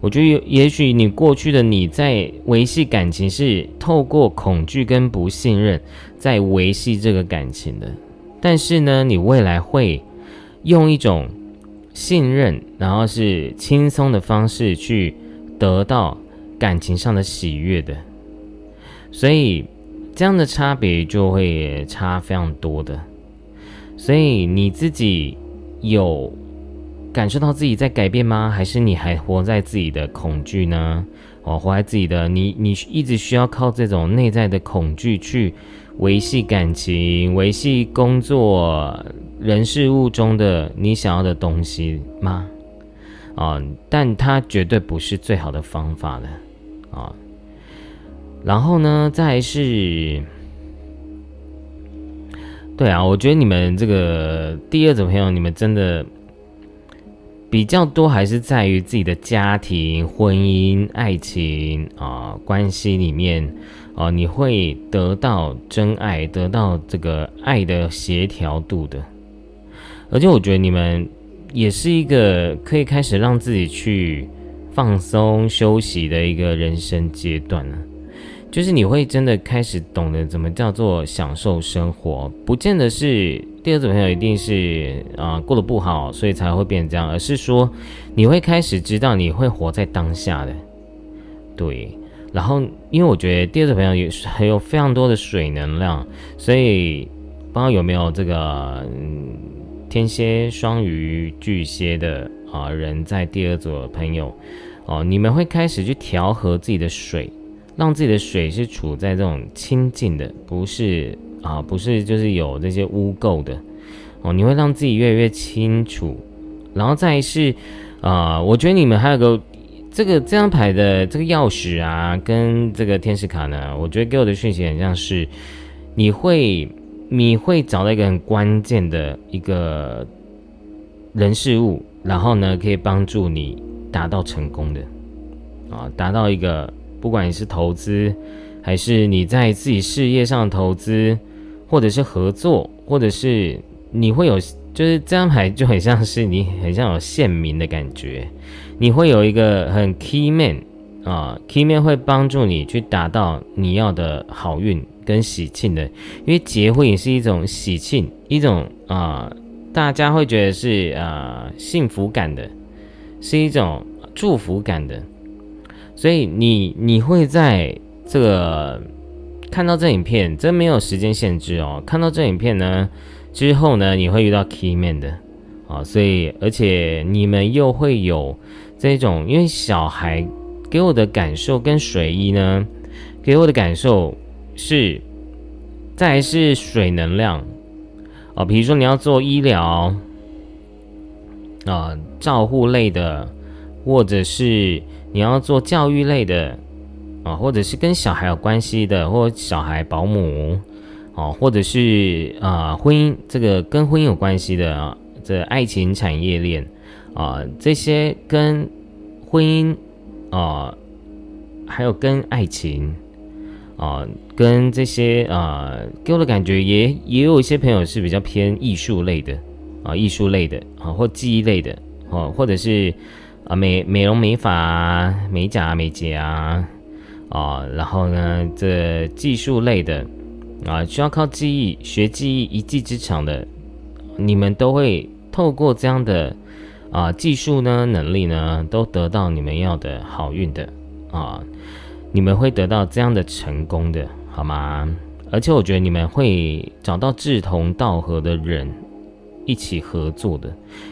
[0.00, 5.80] 我觉得也许你过去的你在维系感情是透过恐惧跟不信任
[6.16, 7.90] 在维系这个感情的。
[8.44, 10.02] 但是呢，你未来会
[10.64, 11.30] 用一种
[11.94, 15.14] 信任，然后是轻松的方式去
[15.58, 16.18] 得到
[16.58, 17.96] 感情上的喜悦的，
[19.10, 19.64] 所以
[20.14, 23.00] 这样的差别就会差非常多的。
[23.96, 25.38] 所以你自己
[25.80, 26.30] 有
[27.14, 28.52] 感受到自己在改变吗？
[28.54, 31.06] 还是你还活在自己的恐惧呢？
[31.44, 35.54] 哦，活在自己的你，你一直需要靠这种内在的恐惧去。
[35.98, 39.04] 维系感情、维系工作、
[39.40, 42.46] 人事物中的你想要的东西吗？
[43.36, 46.28] 啊，但它绝对不是最好的方法了
[46.90, 47.14] 啊。
[48.44, 50.22] 然后呢，再是，
[52.76, 56.04] 对啊，我觉得你们这个第二种朋友，你们真的
[57.48, 63.54] 比较多，还是在于自己的家庭、婚姻、爱情啊关系里面。
[63.94, 69.00] 啊，你会得到真爱，得到这个爱的协调度的，
[70.10, 71.08] 而且我觉得你们
[71.52, 74.28] 也是一个可以开始让自己去
[74.72, 77.78] 放松休息的一个人生阶段呢。
[78.50, 87.68] 就是你会真的开始懂得怎么叫做享受生活，不见得是第二种朋友一定是啊过得不好，所以才会变这样，而是说
[88.14, 90.52] 你会开始知道你会活在当下的，
[91.56, 91.96] 对。
[92.34, 92.60] 然后，
[92.90, 96.04] 因为我觉得第二组朋友也是还有非常多的水能量，
[96.36, 97.08] 所以
[97.52, 99.28] 不知道有没有这个嗯
[99.88, 104.36] 天蝎、双鱼、巨蟹的啊人在第二组的朋友
[104.86, 107.30] 哦，你们会开始去调和自己的水，
[107.76, 113.56] 让自己的水是处在这种清净的，不是啊，不是就是有这些污垢的
[114.22, 116.18] 哦，你会让自己越来越清楚。
[116.74, 117.54] 然后再是
[118.00, 119.40] 啊，我觉得你们还有个。
[119.94, 125.26] 这个这张牌的这个钥匙啊，跟这个天使卡呢，我觉得给我的讯息很像是，
[125.94, 126.68] 你会
[127.08, 130.04] 你会找到一个很关键的一个
[131.12, 134.80] 人事物，然后呢，可以帮助你达到成功的
[135.70, 136.68] 啊，达到一个
[137.00, 138.12] 不管你是投资，
[138.62, 141.16] 还是你在自己事业上投资，
[141.68, 143.56] 或者是合作，或者是
[143.92, 144.40] 你会有。
[144.74, 148.26] 就是这张牌就很像是你很像有县民的感觉，
[148.78, 150.62] 你会有一个很 key man
[151.04, 155.84] 啊，key man 会帮助你去达到你要的好运跟喜庆的，
[156.24, 159.30] 因为结婚也是一种喜庆，一种啊，
[159.72, 162.50] 大家会觉得是啊幸福感的，
[163.20, 165.02] 是一种祝福感的，
[165.94, 168.80] 所以你你会在这个
[169.50, 172.88] 看到这影片，真没有时间限制哦，看到这影片呢。
[173.32, 175.12] 之后呢，你会遇到 key man 的，
[175.66, 178.38] 啊，所以而且你们又会有
[178.84, 180.26] 这种，因为小孩
[180.70, 182.66] 给我的感受跟水一呢，
[183.22, 184.14] 给我的感受
[184.56, 185.00] 是，
[185.96, 187.42] 再是水能量，
[188.34, 189.94] 啊，比如说你要做医疗，
[191.64, 193.26] 啊，照护类的，
[193.86, 194.82] 或者是
[195.12, 196.58] 你要做教育类的，
[197.22, 200.60] 啊，或者是跟小孩有关系的，或小孩保姆。
[201.14, 206.66] 哦，或者是啊，婚姻这个跟婚姻有关系的啊，这爱情产业链
[207.14, 208.68] 啊，这些跟
[209.30, 209.74] 婚姻
[210.30, 210.76] 啊，
[211.66, 212.94] 还有跟爱情
[213.76, 214.06] 啊，
[214.36, 219.38] 跟这些啊，给我的感觉也也有一些朋友是比较偏艺术类的
[219.82, 221.76] 啊，艺术类的啊，或记忆类的
[222.10, 222.92] 哦，或者是
[223.46, 226.68] 啊美美容美发啊、美甲美睫啊
[227.28, 230.04] 啊，然后呢，这技术类的。
[230.66, 233.46] 啊，需要靠记忆学记忆一技之长的，
[234.16, 236.34] 你们都会透过这样的
[236.94, 240.68] 啊技术呢能力呢，都得到你们要的好运的
[241.10, 241.42] 啊，
[242.12, 244.88] 你们会得到这样的成功的，好吗？
[245.32, 248.72] 而且我觉得你们会找到志同道合的人
[249.44, 250.48] 一起合作的，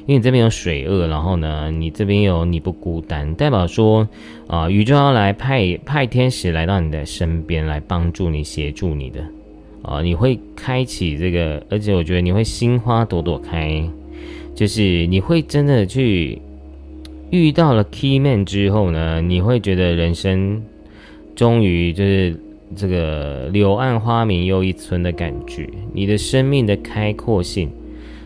[0.06, 4.08] 因为你这边有水鳄，然后呢，你这边有你不孤单，代表说
[4.48, 9.24] 啊，宇宙要来派派天使来到你的身边来帮助你协助你的。
[9.82, 13.82] 啊，你会开启这个，而且我觉得你会心花朵朵开，
[14.54, 16.40] 就是你会真的去
[17.30, 20.62] 遇到了 key man 之后呢，你会觉得人生
[21.34, 22.38] 终于就是
[22.76, 27.70] 这个柳暗花明又一村的感觉，你的生命的开阔性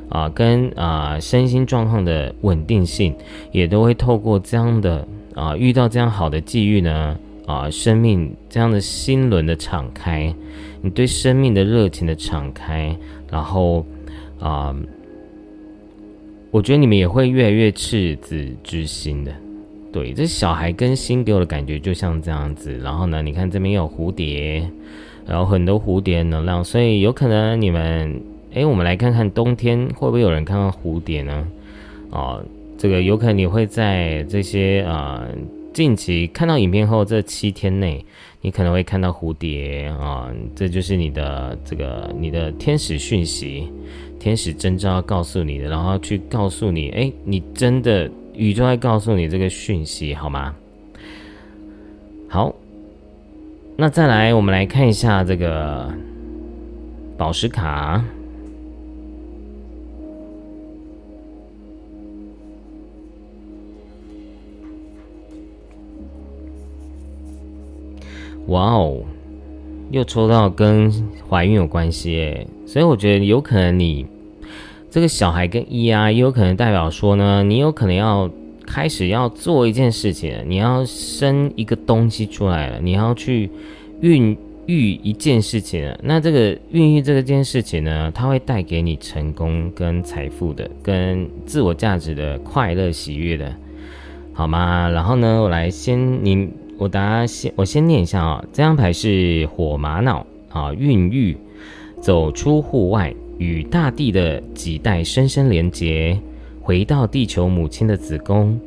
[0.09, 3.15] 啊，跟啊身心状况的稳定性，
[3.53, 7.19] 也都会透过这样的啊遇到这样好的际遇呢。
[7.47, 10.35] 啊，生命这样的心轮的敞开，
[10.83, 12.97] 你对生命的热情的敞开，
[13.31, 13.87] 然后
[14.41, 14.75] 啊，
[16.57, 19.31] 我觉得你们也会越来越赤子之心的。
[19.93, 22.79] 对，这小孩跟心给我的感觉就像这样子。
[22.79, 24.67] 然后呢，你看这边有蝴蝶，
[25.27, 28.23] 然后很多蝴蝶能量，所以有可能你们，
[28.55, 31.47] 哎，我们来看看冬天会不会有人看到蝴蝶呢？
[32.09, 32.43] 哦，
[32.79, 35.29] 这个有可能你会在这些啊。
[35.75, 38.03] 近期看到影片后，这七天内，
[38.41, 43.71] 你可能会看到蝴蝶啊，这就是你的这个你的天使讯息，
[44.27, 50.53] 天使征兆要告诉你的，然后去告诉你，哎，你真的宇宙在告诉你这个讯息，好吗？
[52.27, 52.53] 好，
[53.77, 55.95] 那再来，我们来看一下这个
[57.17, 58.05] 宝石卡。
[68.49, 69.05] 哇哦，
[69.93, 70.91] 又抽到跟
[71.31, 74.05] 怀孕有关系诶，所以我觉得有可能你
[74.97, 78.31] 这个小孩跟一啊，也有可能代表说呢，你有可能要
[78.67, 83.51] 开始要做一件事情，你要生一个东西出来了，你要去
[84.01, 84.35] 孕
[84.65, 86.01] 育一件事情了。
[86.03, 93.55] 那这个孕育这个件事情呢，它会带给你成功跟财富的，跟自我价值的快乐喜悦的，
[94.33, 94.89] 好吗？
[94.89, 96.49] 然后呢，我来先你。
[96.79, 98.43] 我大家先，我先念一下啊。
[98.51, 101.37] 这张牌是火玛瑙啊，孕育，
[102.01, 106.19] 走出户外，与大地的几代深深连结，
[106.61, 108.59] 回到地球母亲的子宫，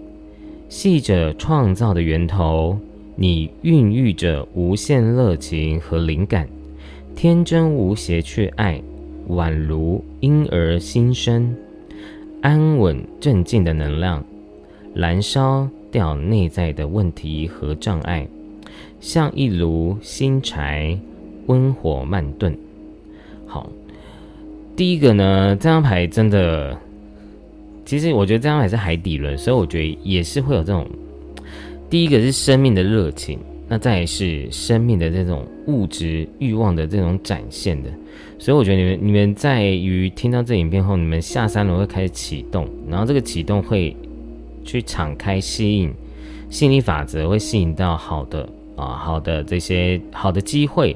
[0.68, 2.78] 系着创造的源头。
[3.16, 6.48] 你孕育着无限热情和灵感，
[7.16, 8.82] 天真无邪却爱，
[9.30, 11.56] 宛如婴儿新生，
[12.42, 14.24] 安稳镇静的能量，
[14.94, 15.68] 燃烧。
[15.92, 18.28] 掉内在的问题和障碍，
[19.00, 20.96] 像一炉新柴，
[21.48, 22.56] 温火慢炖。
[23.48, 23.68] 好，
[24.80, 26.80] 第一个呢，这张牌真的，
[27.84, 30.88] 其实我觉得这张牌是海底轮，所以我觉得也是会有这种
[31.90, 37.90] 第一个是生命的热情，那再是生命的这种物质欲望的这种展现的。
[38.38, 43.94] 所以我觉得你们你们在于听到这影片后，你们下三轮会开始启动，然后这个启动会
[44.64, 45.94] 去敞开吸引
[46.50, 50.96] 吸引力法则，会吸引到好的啊好的这些好的机会，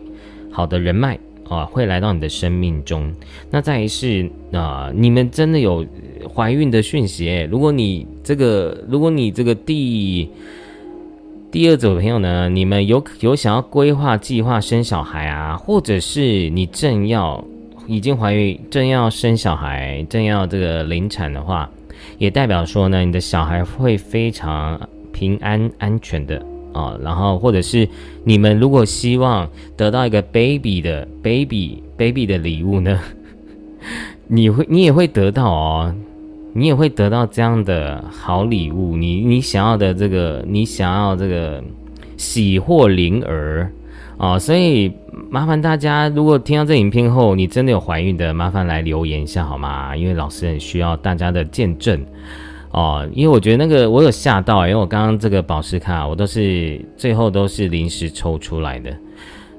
[0.49, 1.19] 好的人脉。
[1.47, 3.13] 啊，会来到你的生命中。
[3.49, 5.85] 那再是啊，你们真的有
[6.33, 7.47] 怀孕的讯息？
[7.51, 10.29] 如果你这个，如果你这个第
[11.51, 17.43] 第二组朋友呢，你们有有想要规划计划生小孩啊，或者是你正要
[17.87, 21.69] 已经怀孕，正要生小孩，正要这个临产的话，
[22.17, 24.79] 也代表说呢，你的小孩会非常
[25.11, 26.43] 平安安全的。
[26.73, 27.87] 啊，然后或者是
[28.23, 29.47] 你们如果希望
[29.77, 32.99] 得到一个 baby 的 baby baby 的礼物呢，
[34.27, 35.95] 你会你也会得到哦，
[36.53, 41.63] 你也会得到这样的好礼物，你你想要的这个你想要这个
[42.17, 43.71] 喜获灵儿
[44.17, 44.91] 啊，所以
[45.29, 49.95] 麻烦大家如果听到这影片后，你真的有怀孕的，麻烦来留言一下好吗？
[49.95, 52.03] 因为老师很需要大家的见证。
[52.73, 58.91] 哦，因为我觉得那个我有吓到，因为我刚刚这个宝石卡我都是最后都是临时抽出来的，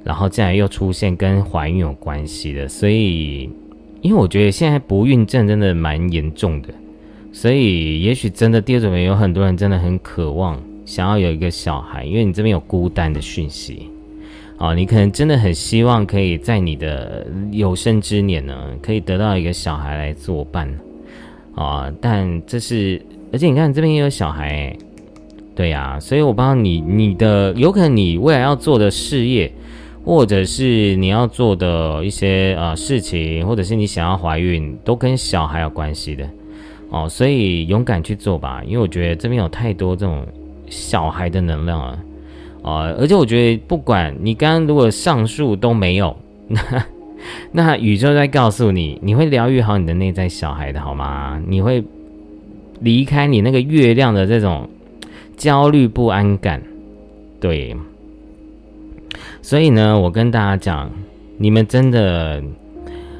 [0.03, 3.49] 然后竟然又出现跟怀孕有关系的，所以
[4.01, 6.71] 因为我觉得现在不孕症真的蛮严重的，
[7.33, 13.89] 所以也许真的第二种有很多人真的很渴望想要有一个小孩，因为你这边有孤单的讯息，
[14.59, 20.69] 哦，你可能真的很希望可以在你的有生之年呢，可以得到一个小孩来作伴。
[21.55, 23.00] 啊，但这是，
[23.32, 24.76] 而且你看这边也有小孩，
[25.55, 29.52] 对呀，所以我帮你，你的有可能你未来要做的事业，
[30.05, 36.28] 或者是你要做的一些呃事情，或者是你想要怀孕，都跟小孩有关系的。
[36.90, 40.24] 哦，所以勇敢去做吧，因为我觉得这边有太多这种
[40.68, 41.98] 小孩的能量了，
[42.62, 46.16] 啊，而且我觉得不管你刚刚如果上述都没有，
[47.53, 51.43] 那宇宙在告诉你，你会疗愈好你的内在小孩的，好吗？
[51.47, 51.83] 你会
[52.81, 54.68] 离开你那个月亮的这种
[55.37, 56.62] 焦虑不安感，
[57.41, 57.75] 对。
[59.41, 60.91] 所以呢，我跟大家讲，
[61.39, 62.43] 你们真的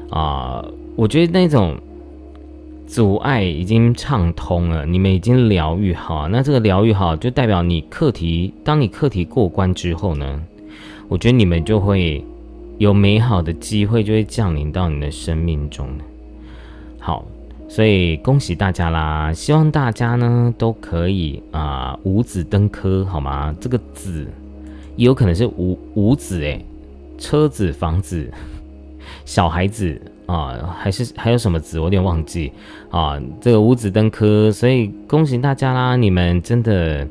[0.09, 0.63] 啊，
[0.95, 1.75] 我觉得那种
[2.85, 6.27] 阻碍已经畅通了，你们已经疗愈好。
[6.27, 10.41] 那这个疗愈好，就代表你课题，当你课题过关之后呢，
[11.07, 12.23] 我觉得你们就会。
[12.77, 15.87] 有美好的机会就会降临到你的生命中
[16.99, 17.25] 好，
[17.69, 19.31] 所以恭喜大家啦！
[19.31, 23.55] 希望大家呢都可以啊五子登科，好吗？
[23.61, 24.27] 这个子
[24.95, 26.65] 也有可能是五五子诶，
[27.17, 28.29] 车子、房子、
[29.23, 31.79] 小孩子啊，还是还有什么子？
[31.79, 32.51] 我有点忘记
[32.89, 33.21] 啊。
[33.39, 35.95] 这个五子登科，所以恭喜大家啦！
[35.95, 37.07] 你们真的，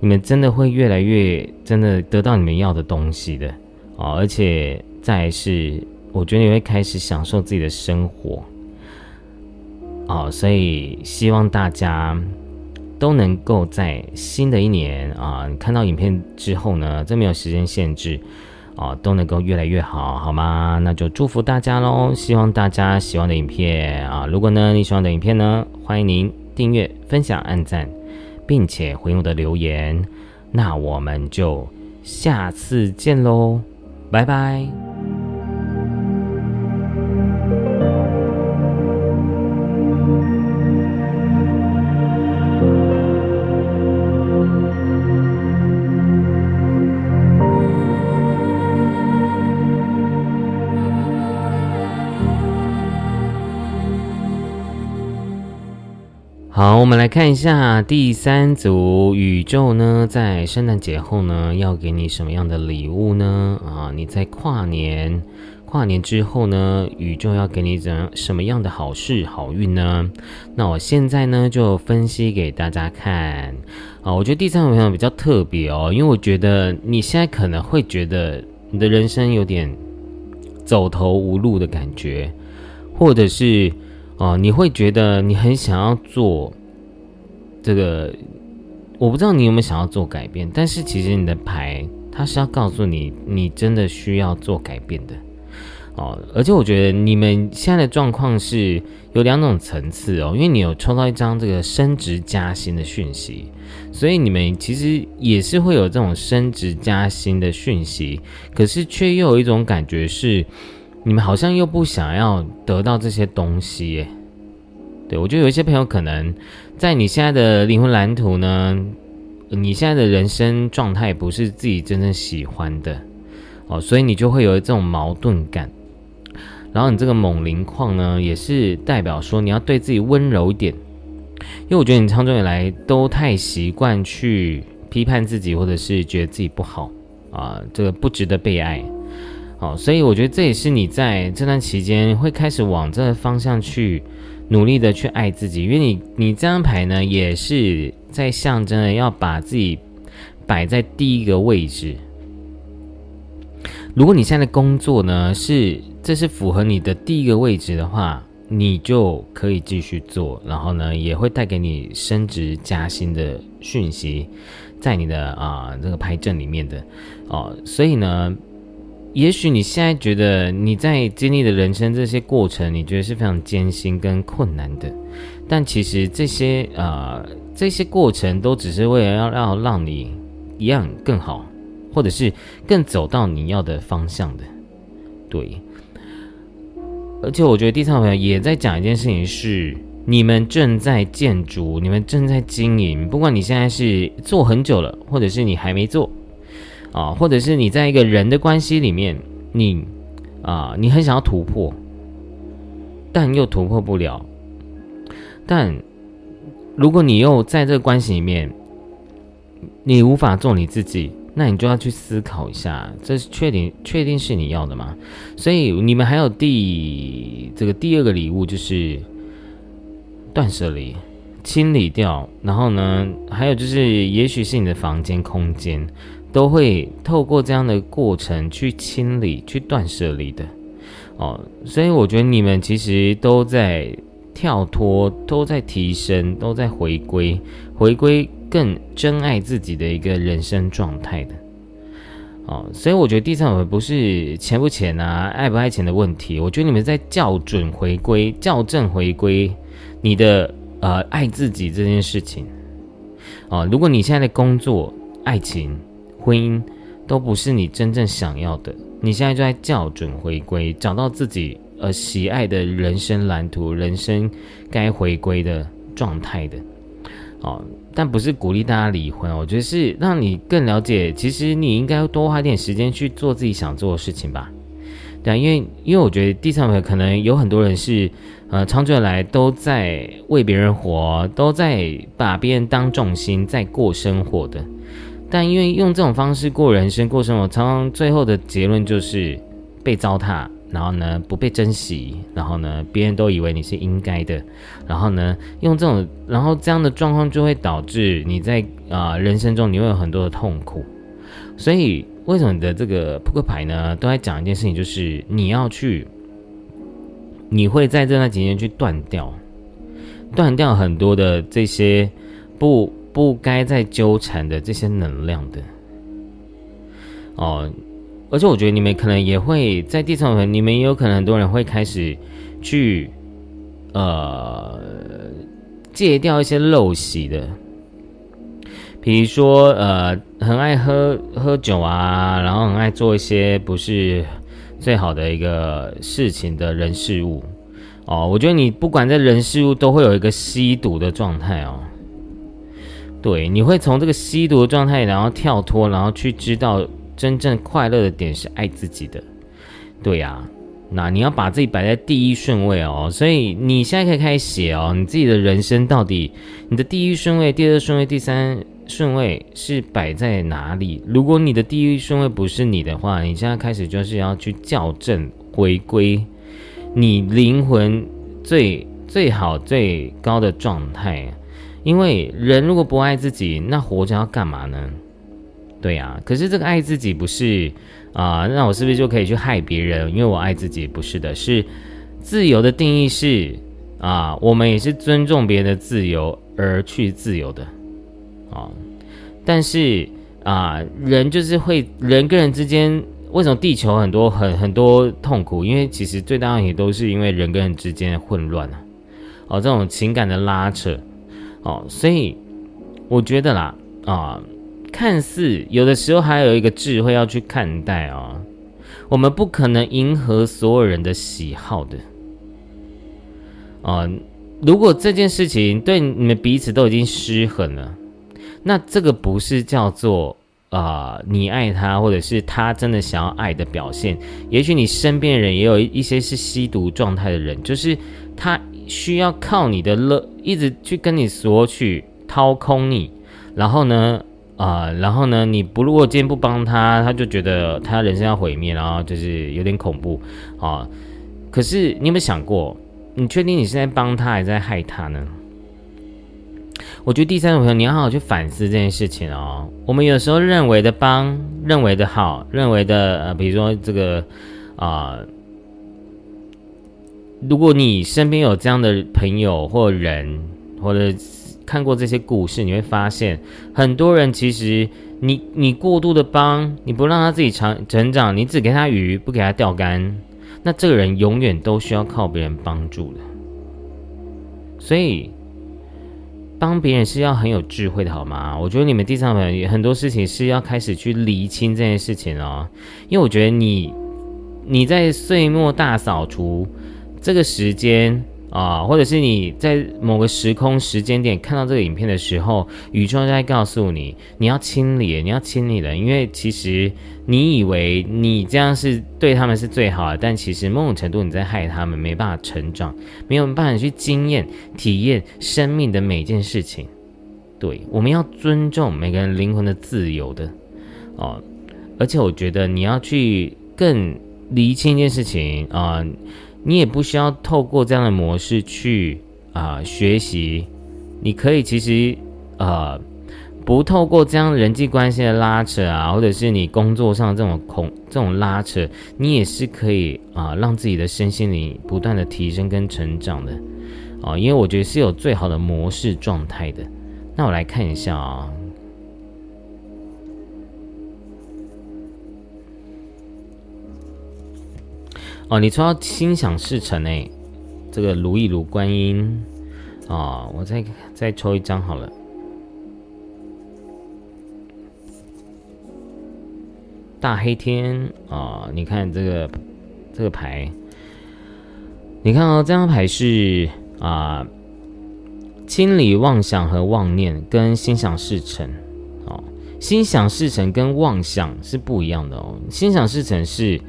[0.00, 3.48] 你们真的会越来越真的得到你们要的东西的
[3.96, 4.84] 啊，而且。
[5.02, 5.82] 再是，
[6.12, 8.42] 我觉得你会开始享受自己的生活，
[10.06, 12.20] 哦，所以希望大家
[12.98, 18.20] 都能够在新的一年啊，看到影片之后呢，这没有时间限制，
[18.76, 20.78] 哦，都能够越来越好，好吗？
[20.82, 22.12] 那就祝福大家喽！
[22.14, 27.88] 希望大家喜欢的影片啊，如果呢你喜欢的影片呢，欢迎您订阅、分享、按赞，
[28.46, 30.04] 并且回我的留言，
[30.52, 31.66] 那我们就
[32.02, 33.60] 下次见喽！
[34.10, 34.89] 拜拜。
[56.60, 63.58] 好，我们来看一下第三组宇宙呢，在圣诞节后呢，要给你什么样的礼物呢？
[63.64, 65.22] 啊，你在跨年，
[65.64, 70.10] 跨年之后呢，宇宙要给你怎什么样的好事好运呢？
[70.54, 73.54] 那我现在呢，就分析给大家看。
[74.02, 79.74] 啊，我觉得第三组朋友比较特别哦，因为我觉得你现在可能会觉得你的人生有点
[80.66, 82.30] 走投无路的感觉，
[82.92, 83.72] 或者是。
[84.20, 86.52] 哦，你会觉得你很想要做
[87.62, 88.14] 这个，
[88.98, 95.14] 我不知道你有没有想要做改变，但是其实你的牌它是要告诉你，你真的需要做改变的。
[95.94, 98.82] 哦，而且我觉得你们现在的状况是
[99.14, 103.46] 有两种层次哦，因为你有抽到一张这个升职加薪的讯息，
[103.90, 108.20] 所以你们其实也是会有这种升职加薪的讯息，
[108.54, 110.44] 可是却又有一种感觉是。
[111.02, 114.08] 你们好像又不想要得到这些东西，耶。
[115.08, 116.32] 对我觉得有一些朋友可能
[116.78, 118.78] 在你现在的灵魂蓝图呢，
[119.48, 123.00] 你现在的人生状态不是自己真正喜欢的
[123.66, 125.70] 哦，所以你就会有这种矛盾感。
[126.72, 130.72] 然后你这个猛灵矿呢，也是代表说你要对自己温柔一点，
[131.62, 136.88] 因为我觉得你长久以来都太习惯去批判自己，或者是觉得自己不好
[137.32, 138.84] 啊，这个不值得被爱。
[139.60, 144.02] 好，所以我觉得这也是你在这段期间会开始往这个方向去
[144.48, 149.78] 努力的去爱自己，因为你你这张牌呢，也是在象征的要把自己
[150.46, 151.94] 摆在第一个位置。
[153.94, 164.26] 如果你现在的工作呢是这是符合你的第一个位置的话，你就可以继续做，然后呢也会带给你升职加薪的讯息，
[164.80, 166.82] 在你的啊这个牌阵里面的
[167.28, 168.34] 哦，所以呢。
[169.12, 174.92] 也许你现在觉得你在经历的人生这些过程，你觉得是非常艰辛跟困难的，
[175.48, 180.12] 但其实这些呃这些过程都只是为了要要让你
[180.58, 181.44] 一样更好，
[181.92, 182.32] 或者是
[182.68, 184.44] 更走到你要的方向的，
[185.28, 185.60] 对。
[187.22, 196.08] 而且我觉得第三个朋友也在讲一件事情，是你们正在建筑，你们正在经营，不管你现在是做很久了，或者是你还没做。
[196.92, 199.16] 啊，或者是你在一个人的关系里面，
[199.52, 199.84] 你
[200.42, 201.72] 啊，你很想要突破，
[203.12, 204.24] 但又突破不了。
[205.46, 205.74] 但
[206.76, 208.50] 如果你又在这个关系里面，
[209.84, 214.96] 你无法做你自己，那你就要去思考一下，这是确定确定是你要的吗？
[215.36, 218.98] 所以你们还有第这个第二个礼物就是
[220.32, 220.96] 断舍离，
[221.44, 222.28] 清理掉。
[222.42, 225.86] 然后呢，还有就是，也许是你的房间空间。
[226.32, 230.44] 都会透过这样的过程去清理、去断舍离的，
[231.16, 233.94] 哦，所以我觉得你们其实都在
[234.32, 237.38] 跳脱、都在提升、都在回归、
[237.74, 241.34] 回归更真爱自己的一个人生状态的，
[242.46, 249.52] 哦，所以我觉得第三轮不是钱不钱啊、爱不爱钱的问题，我觉得你们在校准回归、校正回归
[250.00, 252.46] 你的呃爱自己这件事情，
[253.48, 255.76] 哦，如果你现在的工作、爱情，
[256.22, 256.62] 婚姻
[257.06, 264.30] 都不是你真正想要的，你现在就在校准回归，找到自己呃喜爱的人生蓝图，人生
[264.70, 265.66] 该回归的
[265.96, 266.58] 状态的，
[267.40, 267.60] 哦，
[267.94, 274.50] 但不是鼓励大家离婚，我觉得是让你更了解，其实你应该多花点时间去做自己想做的事情吧，
[275.24, 278.10] 对，因为因为我觉得第三位可能有很多人是
[278.50, 284.64] 呃长久以来都在为别人活，都在把别人当重心在过生活的。
[285.32, 289.38] 但因为用这种方式过人生、过生活，常常最后的结论就是
[289.84, 294.42] 被糟蹋，然后呢不被珍惜，然后呢别人都以为你是应该的，
[294.88, 300.84] 然后呢用这种，然后这样的状况就会导致你在啊人生中你会有很多的痛苦。
[301.56, 306.08] 所以为什么你的这个扑克牌呢都在讲一件事情，就是你要去，
[307.48, 309.32] 你会在这段几年去断掉，
[310.34, 312.10] 断掉很多的这些
[312.58, 312.92] 不。
[313.12, 315.58] 不该再纠缠的这些能量的
[317.34, 317.70] 哦，
[318.30, 322.16] 而且我觉得你们可能也会在第三轮，你们也有可能很多人会开始
[322.60, 323.10] 去
[323.92, 324.78] 呃
[325.92, 327.48] 戒掉一些陋习的，
[329.00, 334.24] 比如说呃很爱喝喝酒啊，然后很爱做一些不是
[334.78, 337.42] 最好的一个事情的人事物
[338.04, 338.28] 哦。
[338.28, 341.80] 我觉得你不管在人事物都会有一个吸毒的状态哦。
[343.22, 349.22] 对，你会从这个吸毒的状态，然后跳脱，然后去知道真正快乐的点是爱自己的。
[350.02, 350.42] 对呀，
[350.90, 353.10] 那你要把自己摆在第一顺位哦。
[353.12, 356.32] 所以你现在可以开始写哦，你自己的人生到底
[356.70, 361.02] 你的第一顺位、第二顺位、第三顺位是摆在哪里？
[361.06, 366.24] 如果你的第一顺位不是你的话，你现在开始就是要去校正、回归
[366.94, 368.02] 你灵魂
[368.42, 371.30] 最最好、最高的状态。
[371.82, 374.90] 因为人如果不爱自己，那活着要干嘛呢？
[375.80, 377.72] 对呀，可是这个爱自己不是
[378.12, 380.10] 啊，那我是不是就可以去害别人？
[380.10, 381.64] 因为我爱自己，不是的，是
[382.20, 383.54] 自由的定义是
[383.98, 387.66] 啊，我们也是尊重别人的自由而去自由的
[388.50, 388.68] 啊。
[389.42, 390.06] 但是
[390.44, 395.64] 啊，人就是会人跟人之间，为什么地球很多很很多痛苦？
[395.64, 398.80] 因为其实最大问题都是因为人跟人之间的混乱啊，
[399.48, 401.00] 哦，这种情感的拉扯。
[401.62, 402.36] 哦，所以
[403.08, 403.74] 我觉得啦，
[404.06, 404.40] 啊，
[404.90, 408.40] 看似有的时候还有一个智慧要去看待啊，
[409.08, 411.98] 我们不可能迎合所有人的喜好的，
[413.82, 414.08] 啊，
[414.62, 417.94] 如果这件事情对你们彼此都已经失衡了，
[418.62, 420.36] 那这个不是叫做
[420.70, 424.18] 啊你爱他，或者是他真的想要爱的表现。
[424.48, 427.96] 也许你身边人也有一些是吸毒状态的人，就是
[428.36, 428.60] 他
[428.90, 433.10] 需要靠你的乐，一直去跟你索取、掏空你，
[433.54, 434.22] 然后呢，
[434.56, 440.20] 啊，然后呢，你不如果今天不帮他，他就觉得他人生要毁灭，然后就是有点恐怖
[440.58, 440.86] 啊。
[441.50, 442.76] 可是你有没有想过，
[443.14, 445.24] 你确定你是在帮他，还是在害他呢？
[447.04, 449.68] 我觉得第三种朋友，你要好好去反思这件事情哦。
[449.86, 454.24] 我们有时候认为的帮，认为的好，认为的呃，比如说这个
[454.76, 455.18] 啊，
[457.48, 460.40] 如果你身边有这样的朋友或人，
[460.80, 461.16] 或者
[461.66, 463.40] 看过这些故事，你会发现
[463.72, 464.88] 很多人其实
[465.20, 470.16] 你你过度的帮，你不让他自己成成长，你只给他鱼，不给他钓竿，
[470.62, 473.20] 那这个人永远都需要靠别人帮助的。
[474.78, 475.30] 所以。
[476.60, 478.58] 帮别人是要很有智慧的，好吗？
[478.58, 482.68] 我觉得你们第三朋友很多事情是要开始去厘清这件事情哦，
[483.08, 483.94] 因为我觉得你
[484.66, 486.68] 你在岁末大扫除
[487.20, 488.22] 这个时间。
[488.50, 496.90] 啊，或者是你在某个时空时间点看到这个影片的时候，宇宙在告诉你，你要清理，你要清理了，因为其实
[497.26, 502.92] 你以为你这样是对他们是最好的，但其实某种程度你在害他们，没办法成长，
[503.28, 504.44] 没有办法去经验、
[504.76, 506.88] 体验生命的每件事情。
[507.60, 510.50] 对，我们要尊重每个人灵魂的自由的
[511.14, 511.40] 哦，
[512.00, 514.18] 而且我觉得你要去更
[514.50, 516.04] 厘清一件事情啊。
[516.62, 519.20] 你也不需要透过这样的模式去
[519.52, 520.66] 啊学习，
[521.20, 522.16] 你可以其实
[522.58, 523.00] 呃
[523.64, 533.52] 不透过这样人际关系的拉扯啊，或者是你工作上这种恐这种拉扯，你也是可以啊让自己的身心灵不断的提升跟成长的
[534.22, 536.82] 啊，因为我觉得是有最好的模式状态的。
[537.36, 538.50] 那我来看一下啊。
[545.50, 547.28] 哦你抽到心想事成哎，
[547.90, 549.42] 这个如意如观音
[550.06, 552.08] 啊，我再再抽一张好了。
[557.18, 559.50] 大黑天啊，你看这个
[560.14, 560.70] 这个牌，
[562.22, 564.46] 你看哦，这张牌是啊，
[565.66, 568.70] 清理妄想和妄念跟心想事成
[569.26, 569.42] 哦，
[569.80, 573.80] 心想事成跟妄想是不一样的哦，心想事成是。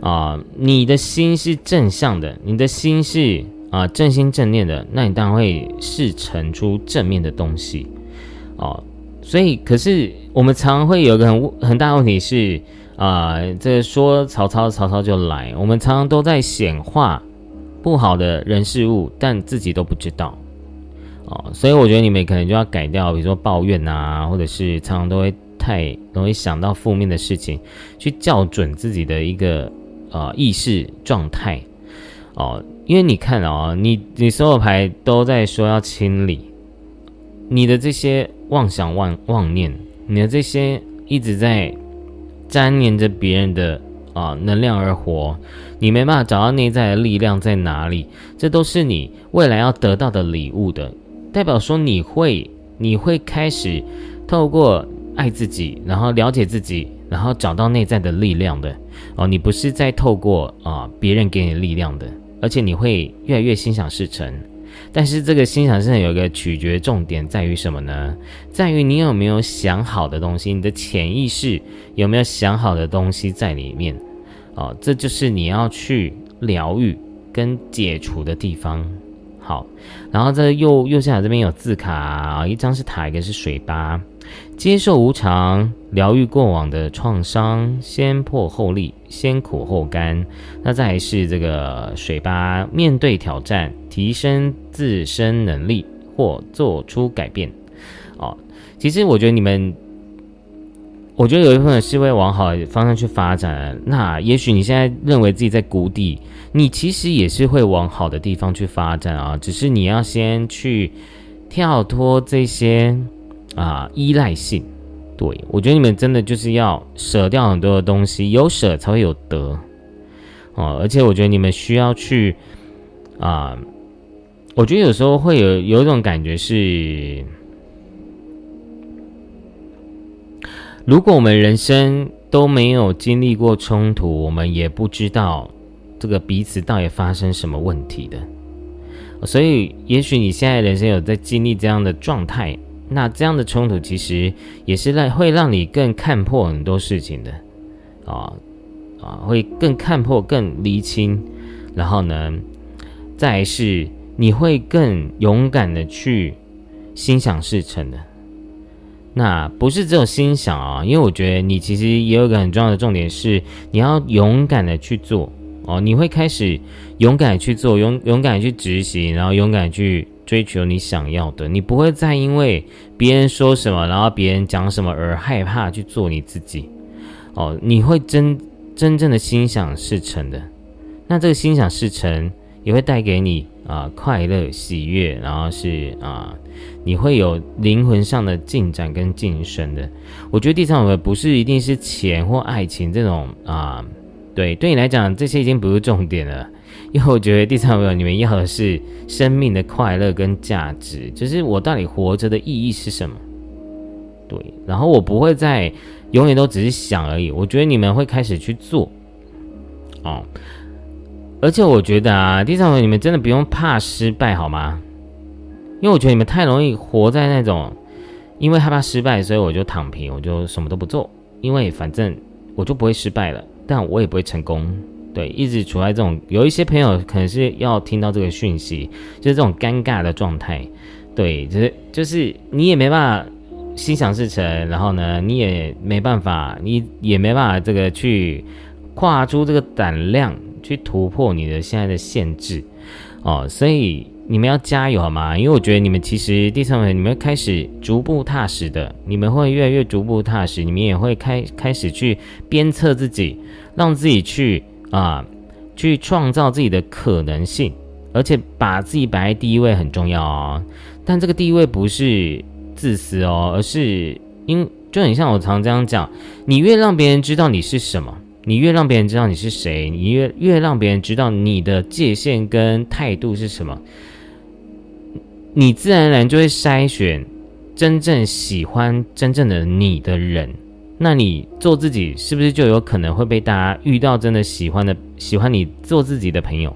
[0.00, 7.86] 啊，你的心是正向的，你的心是啊正心正念的，那你当然会是成出正面的东西
[8.56, 8.82] 哦。
[9.22, 12.60] 所以，可是我们常会有个很很大的问题是
[12.96, 15.52] 啊，这说曹操，曹操就来。
[15.58, 17.20] 我们常常都在显化
[17.82, 20.38] 不好的人事物，但自己都不知道
[21.24, 21.46] 哦。
[21.52, 27.58] 所以，我觉得你们可能就要改掉，比如说抱怨啊，或者是常常都会太容易想到负面的事情，
[27.98, 29.72] 去校准自己的一个。
[30.16, 31.60] 啊，意识状态
[32.34, 36.40] 哦，因为你看啊，你你所有牌都在说要清理
[37.50, 39.70] 你的这些妄想妄妄念，
[40.06, 41.74] 你的这些一直在
[42.48, 43.78] 粘连着别人的
[44.14, 45.36] 啊能量而活，
[45.80, 48.06] 你没办法找到内在的力量在哪里，
[48.38, 50.90] 这都是你未来要得到的礼物的，
[51.30, 53.84] 代表说你会你会开始
[54.26, 58.74] 透过爱自己，然后了解自己，然后找到内在的力量的。
[59.14, 62.06] 哦，你不是在透过啊别人给你力量的，
[62.40, 64.32] 而且你会越来越心想事成。
[64.92, 68.16] 但是这个心想事成有一个取决重点在于什么呢？
[68.50, 71.60] 在于你有没有想好的东西，你的潜意识
[71.94, 73.96] 有没有想好的东西在里面。
[74.54, 76.96] 哦，这就是你要去疗愈
[77.32, 78.86] 跟解除的地方。
[79.38, 79.66] 好，
[80.10, 84.00] 然后这右右下角这边有字卡，一张是塔，一个是水吧。
[84.56, 90.24] 接受无常，疗愈过往的创伤，先破后立，先苦后甘。
[90.62, 95.84] 那再是这个水吧，面对挑战，提升自身能力
[96.16, 97.52] 或做出改变。
[98.16, 98.34] 哦，
[98.78, 99.74] 其实我觉得你们，
[101.16, 103.78] 我觉得有一部分是会往好的方向去发展。
[103.84, 106.18] 那也许你现在认为自己在谷底，
[106.52, 109.36] 你其实也是会往好的地方去发展啊。
[109.36, 110.90] 只是你要先去
[111.50, 112.98] 跳脱这些。
[113.56, 114.62] 啊，依赖性，
[115.16, 119.58] 对我觉得你们真的就是要舍掉很多的东西，有舍才会有得
[120.54, 120.78] 哦。
[120.78, 122.36] 而且我觉得你们需要去
[123.18, 123.56] 啊，
[124.54, 127.24] 我觉得有时候会有有一种感觉是，
[130.84, 135.50] 如果我们人生都没有经历过冲突，我们也不知道
[135.98, 138.18] 这个彼此到底发生什么问题的。
[139.26, 142.54] 所以，也许你现在人生有在经历这样的状态。
[142.88, 144.32] 那这样的冲突其实
[144.64, 147.32] 也是让会让你更看破很多事情的，
[148.04, 148.32] 啊
[149.00, 151.20] 啊，会更看破、更厘清，
[151.74, 152.32] 然后呢，
[153.16, 156.34] 再是你会更勇敢的去
[156.94, 157.98] 心想事成的。
[159.14, 165.32] 那不是只有心想啊，因为我觉得你其实也有一个很重要的重点是，你要勇敢的去做
[165.64, 166.60] 哦，你会开始
[166.98, 170.06] 勇敢去做，勇勇敢去执行，然后勇敢去。
[170.26, 172.66] 追求你想要的，你不会再因为
[172.98, 176.68] 别人说什么，然后别人讲什么而害怕去做你自己。
[177.34, 178.36] 哦，你会真
[178.74, 180.42] 真正的心想事成的。
[181.06, 182.32] 那这个心想事成
[182.64, 186.34] 也会带给你啊快乐喜悦，然后是啊
[186.82, 189.88] 你会有灵魂上的进展跟晋升的。
[190.30, 193.84] 我觉得第三种不是一定是钱或爱情这种啊，
[194.34, 196.48] 对，对你来讲这些已经不是重点了。
[196.96, 203.14] 因为我觉得第三位你们要的是生命的快乐跟价值，就是我到底活着的意义是什么？
[204.26, 205.70] 对，然后我不会再
[206.12, 207.30] 永远都只是想而已。
[207.30, 208.90] 我觉得你们会开始去做
[210.04, 210.22] 哦，
[211.42, 214.80] 而且我觉得啊，第三位你们真的不用怕失败好吗？
[215.82, 217.70] 因为我觉得你们太容易活在那种，
[218.38, 221.10] 因为害怕失败，所以我就躺平，我就什么都不做，
[221.42, 222.16] 因为反正
[222.54, 224.66] 我就不会失败了，但我也不会成功。
[225.16, 230.60] 对，一直处在这种，有一些朋友可能是要听到这个讯息，就是这种尴尬的状态。
[231.14, 233.30] 对，就是就是你也没办法
[233.74, 238.44] 心想事成，然后呢，你也没办法，你也没办法这个去
[238.94, 242.62] 跨出这个胆量去突破你的现在的限制
[243.22, 243.46] 哦。
[243.48, 245.38] 所以你们要加油好吗？
[245.38, 252.18] 因为我觉得你们其实第三位，你们开始逐步踏实的，你们会越来越逐步踏实，你们也会开开始去
[252.50, 253.38] 鞭策自己，
[253.74, 254.62] 让自己去。
[254.90, 255.24] 啊，
[255.74, 257.72] 去创造自己的可能性，
[258.12, 260.62] 而且把自己摆在第一位很重要哦。
[261.04, 266.08] 但这个第一位不是自私哦，而是因就很像我常这样讲：
[266.46, 273.80] 你越让别人知道你是什么，你越让别人知道你是谁，你越越让别人知道你的界限跟态度是什么，
[275.54, 277.24] 你自然而然就会筛选
[277.74, 280.50] 真正喜欢真正的你的人。
[280.98, 286.74] 那你做自己是不是就有可能会被大家遇到真的喜欢的喜欢你做自己的朋友，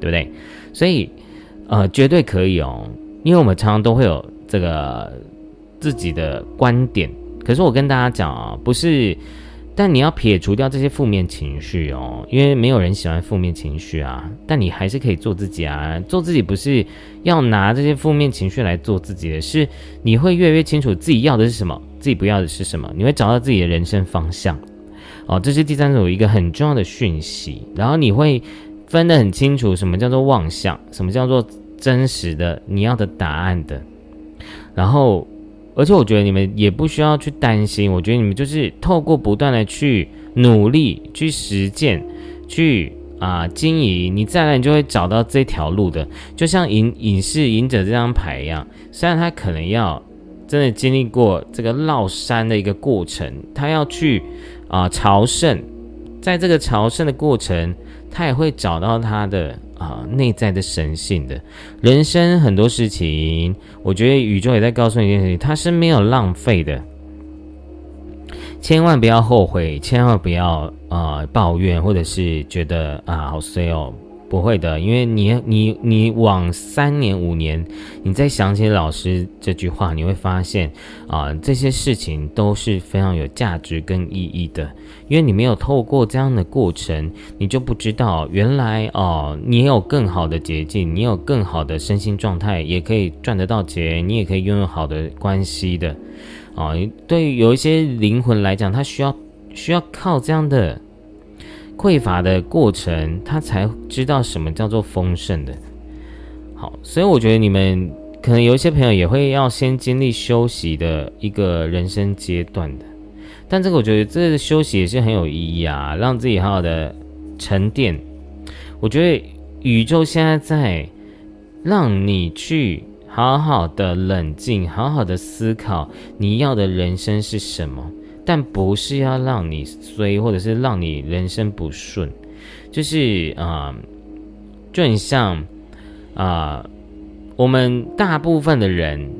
[0.00, 0.30] 对不对？
[0.72, 1.08] 所以，
[1.68, 2.88] 呃，绝对可以哦，
[3.22, 5.12] 因为我们常常都会有这个
[5.78, 7.10] 自己的观点。
[7.44, 9.16] 可是我跟大家讲啊，不是。
[9.74, 14.30] 但你要撇除掉这些负面情绪哦，因为没有人喜欢负面情绪啊。
[14.46, 16.84] 但你还是可以做自己啊，做自己不是
[17.22, 19.66] 要拿这些负面情绪来做自己的是，
[20.02, 24.58] 你会越来越清楚自己要的是什么，自己不要的是什么，你会找到自己的人生方向。
[25.24, 27.62] 哦，这是第三组一个很重要的讯息。
[27.74, 28.42] 然后你会
[28.86, 31.46] 分得很清楚，什么叫做妄想，什么叫做
[31.78, 33.80] 真实的你要的答案的。
[34.74, 35.26] 然后。
[35.80, 42.04] 而且我觉得你们也不需要去担心，我觉得你们就是透过不断的去努力、去实践、
[42.46, 46.06] 去啊经营，你自然就会找到这条路的。
[46.36, 50.02] 就像隐隐士隐者这张牌一样，虽然他可能要
[50.46, 54.22] 真的经历过这个绕山的一个过程，他要去
[54.68, 55.58] 啊朝圣，
[56.20, 57.74] 在这个朝圣的过程，
[58.10, 59.58] 他也会找到他的。
[59.80, 61.40] 啊，内在的神性的
[61.80, 66.80] 人生很多事情，我觉得宇宙也在告诉你一件事情，它是没有浪费的，
[68.60, 73.90] 千万不要后悔，千万不要啊抱怨，或者是觉得啊好衰哦。
[74.30, 77.66] 不会的，因为你你你往三年五年，
[78.04, 80.70] 你再想起老师这句话，你会发现
[81.08, 84.70] 啊，这些事情都是非常有价值跟意义的。
[85.08, 95.96] 因为你没有透过这样的过程，你就不知道原来哦，你有更好的捷径，你有更好的身心状态，也可以赚得到钱，你也可以拥有好的关系的。
[96.54, 96.72] 啊，
[97.08, 99.12] 对于有一些灵魂来讲，他需要
[99.52, 100.80] 需要靠这样的。
[101.80, 105.56] 匮乏的过程，他才知道什么叫做丰盛的。
[106.54, 107.90] 好，所以我觉得你们
[108.22, 112.84] 可能有一些朋友也会要先经历休息的一个人生阶段的。
[113.48, 116.94] 但这个我觉得这个休息也是很有意义啊，让自己好好的
[117.38, 117.98] 沉淀。
[118.78, 119.24] 我觉得
[119.62, 120.86] 宇宙现在在
[121.64, 127.90] 让你去好好的冷静，好好的思考你要的人生是什么。
[128.24, 132.10] 但不是要让你衰，或者是让你人生不顺，
[132.70, 133.74] 就是啊，
[134.72, 135.44] 就很像
[136.14, 136.68] 啊，
[137.36, 139.10] 我们大部分的人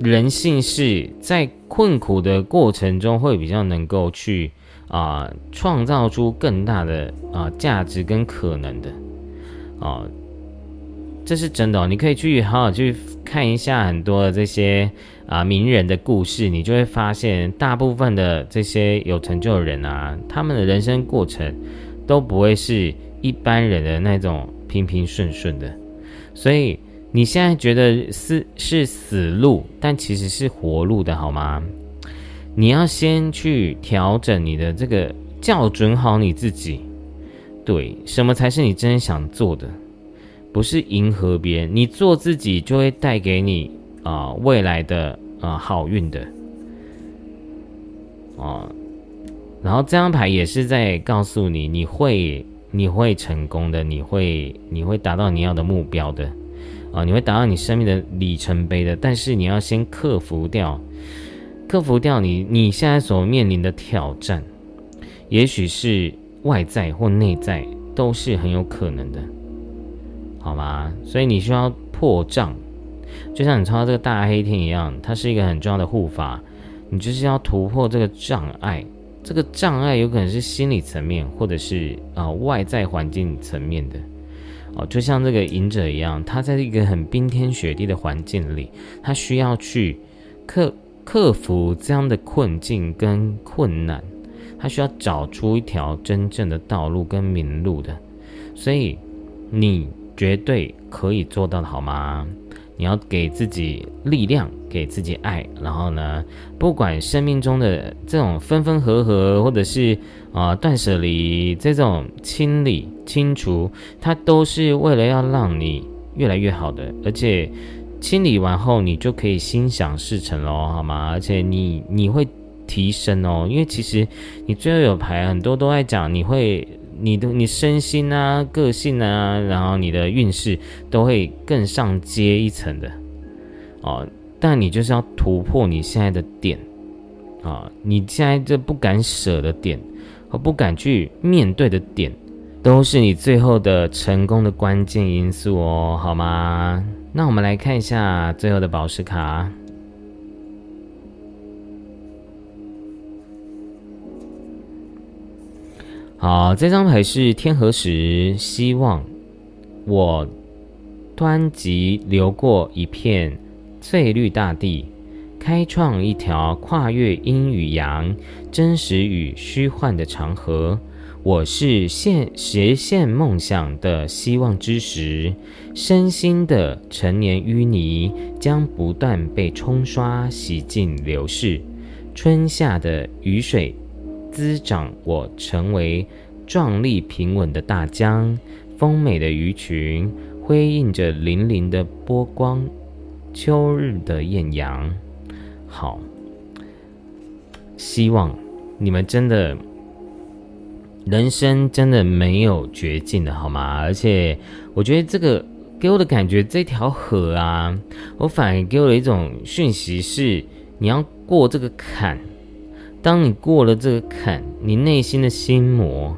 [0.00, 4.50] 人性是在困苦的过程中会比较能够去
[4.88, 8.90] 啊创造出更大的啊价值跟可能的
[9.78, 10.02] 啊。
[11.24, 11.86] 这是真的哦。
[11.86, 14.90] 你可以去好好去看一下很多的这些
[15.28, 21.54] 啊名人的故事，你就会发现，大部分的这些有成就的人啊，他们的人生过程
[22.06, 25.72] 都不会是一般人的那种平平顺顺的。
[26.34, 26.78] 所以
[27.12, 31.62] 你现在觉得是是死路，但其实是活路的好吗？
[32.54, 36.80] 你要先去调整你的这个校准好你自己，
[37.64, 39.68] 对，什么才是你真正想做的？
[40.52, 43.70] 不是迎合别人，你做自己就会带给你
[44.08, 46.26] 啊未来的啊好运的
[48.36, 48.66] 哦。
[49.62, 56.30] 然后这张牌也是在告诉你，你会你会成功的，你会你会达到你要的目标的
[56.90, 58.96] 啊，你会达到你生命的里程碑的。
[58.96, 60.80] 但是你要先克服掉，
[61.68, 64.42] 克服掉你你现在所面临的挑战，
[65.28, 69.20] 也许是外在或内在，都是很有可能的。
[70.40, 70.90] 好吗？
[71.04, 72.54] 所以你需要破障，
[73.38, 76.42] 就像你抽到这个大黑天一样，它是一个很重要的护法。
[76.90, 78.84] 你就是要突破这个障碍，
[79.22, 83.96] 这个障碍有可能是心理层面，或者是啊外在环境层面的。
[84.74, 88.70] 哦，就像这个隐者一样，他在一个很冰天雪地的环境里，
[89.04, 90.00] 他需要去
[90.44, 90.74] 克
[91.04, 94.02] 克服这样的困境跟困难，
[94.58, 97.96] 他需要找出一条真正的道路跟明路的。
[98.56, 98.98] 所以
[99.48, 99.86] 你。
[100.18, 102.26] 绝对可以做到的，好吗？
[102.78, 106.24] 你要给自己力量，给自己爱，然后呢，
[106.58, 109.98] 不管生命中的这种分分合合，或者是
[110.32, 113.68] 啊断舍离，这种清理清除，
[114.00, 116.94] 它都是为了要让你越来越好的。
[117.04, 117.50] 而且
[118.00, 121.10] 清理完后，你就可以心想事成喽，好吗？
[121.10, 122.26] 而且你你会
[122.68, 124.06] 提升哦，因为其实
[124.46, 126.66] 你最后有牌很多都在讲你会。
[127.00, 130.58] 你的你身心啊，个性啊，然后你的运势
[130.90, 132.90] 都会更上阶一层的
[133.82, 134.06] 哦。
[134.40, 136.58] 但你就是要突破你现在的点
[137.42, 139.78] 啊，你现在这不敢舍的点
[140.28, 142.12] 和不敢去面对的点，
[142.62, 146.84] 都是你最后的成功的关键因素哦，好吗？
[147.12, 149.50] 那我们来看一下最后的宝石卡。
[156.20, 159.04] 好，这张牌是天河石，希望
[159.86, 160.26] 我
[161.16, 163.38] 湍急流过一片
[163.80, 164.86] 翠绿大地，
[165.38, 168.16] 开创一条跨越阴与阳、
[168.50, 170.76] 真实与虚幻的长河。
[171.22, 175.32] 我是现实现梦想的希望之石，
[175.72, 181.60] 身心的陈年淤泥将不断被冲刷、洗净、流逝。
[182.12, 183.72] 春夏的雨水。
[184.38, 186.06] 滋长我成为
[186.46, 188.38] 壮丽平稳的大江，
[188.76, 190.08] 丰美的鱼群
[190.40, 192.64] 辉映着粼粼的波光，
[193.34, 194.94] 秋日的艳阳。
[195.66, 195.98] 好，
[197.76, 198.32] 希望
[198.78, 199.56] 你们真的
[201.04, 203.80] 人生真的没有绝境的好吗？
[203.80, 204.38] 而且
[204.72, 205.44] 我觉得这个
[205.80, 207.76] 给我的感觉，这条河啊，
[208.16, 210.44] 我反而给我一种讯息是，
[210.78, 212.16] 你要过这个坎。
[213.08, 216.14] 当你过了这个坎，你内心的心魔，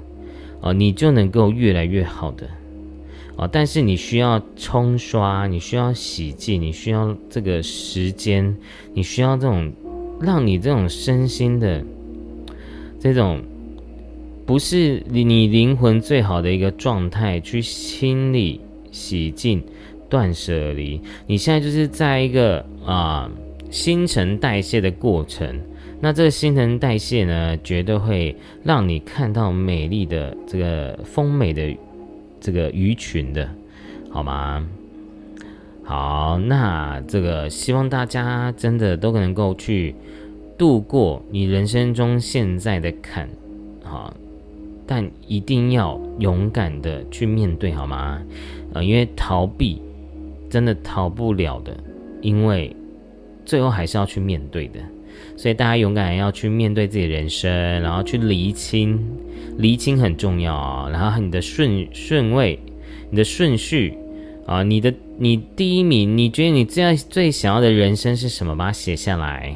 [0.60, 2.48] 啊，你就能够越来越好的，
[3.36, 8.56] 啊，但是你需要冲刷，你需要洗净，你需要这个时间，
[8.92, 9.72] 你需要这种
[10.20, 11.80] 让你这种身心的
[12.98, 13.40] 这种
[14.44, 18.60] 不是你你灵魂最好的一个状态去清理、
[18.90, 19.62] 洗净、
[20.08, 21.00] 断舍离。
[21.28, 23.30] 你现在就是在一个啊
[23.70, 25.56] 新陈代谢的过程。
[26.02, 31.77] 那这个新陈代谢呢，绝对会让你看到美丽的这个丰美的
[32.40, 33.48] 这个鱼群的，
[34.09, 34.66] 好吗？
[35.85, 39.94] 好，那这个希望大家真的都能够去
[40.56, 43.28] 度过你人生中现在的坎，
[43.82, 44.14] 好，
[44.86, 48.22] 但一定要勇敢的去面对，好吗？
[48.72, 49.82] 呃，因为逃避
[50.48, 51.77] 真的逃不了的，
[52.22, 52.74] 因为
[53.44, 54.81] 最后还是要去面对的。
[55.40, 57.50] 所以大家勇敢要去面对自己的人生，
[57.80, 59.00] 然后去厘清，
[59.56, 60.90] 厘清很重要啊。
[60.90, 62.58] 然后你的顺顺位，
[63.08, 63.96] 你的顺序
[64.44, 68.54] 啊，你的你第一名，你觉得你最最想要的人生是什么？
[68.54, 69.54] 把它写下来。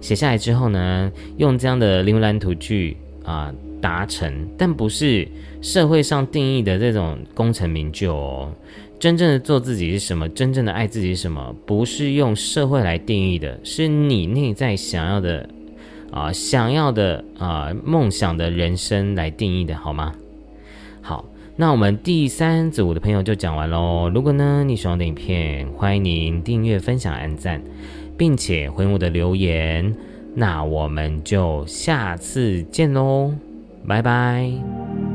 [0.00, 5.28] 写下来之后呢，用这样的灵魂蓝图去啊达成，但不是
[5.62, 8.52] 社会上定义的这种功成名就哦。
[9.00, 15.48] 真正的做自己是什么真正的爱自己是什么不是用社会来定义的是你内在想要的
[16.12, 20.12] 啊想要的啊梦想的人生来定义的好吗？
[21.00, 21.24] 好
[21.56, 27.62] 那我们第三组的朋友就讲完喽如果呢你喜欢的影片欢迎您订阅分享按赞
[28.18, 29.94] 并且回我的留言
[30.34, 33.32] 那我们就下次见喽
[33.88, 35.09] 拜拜。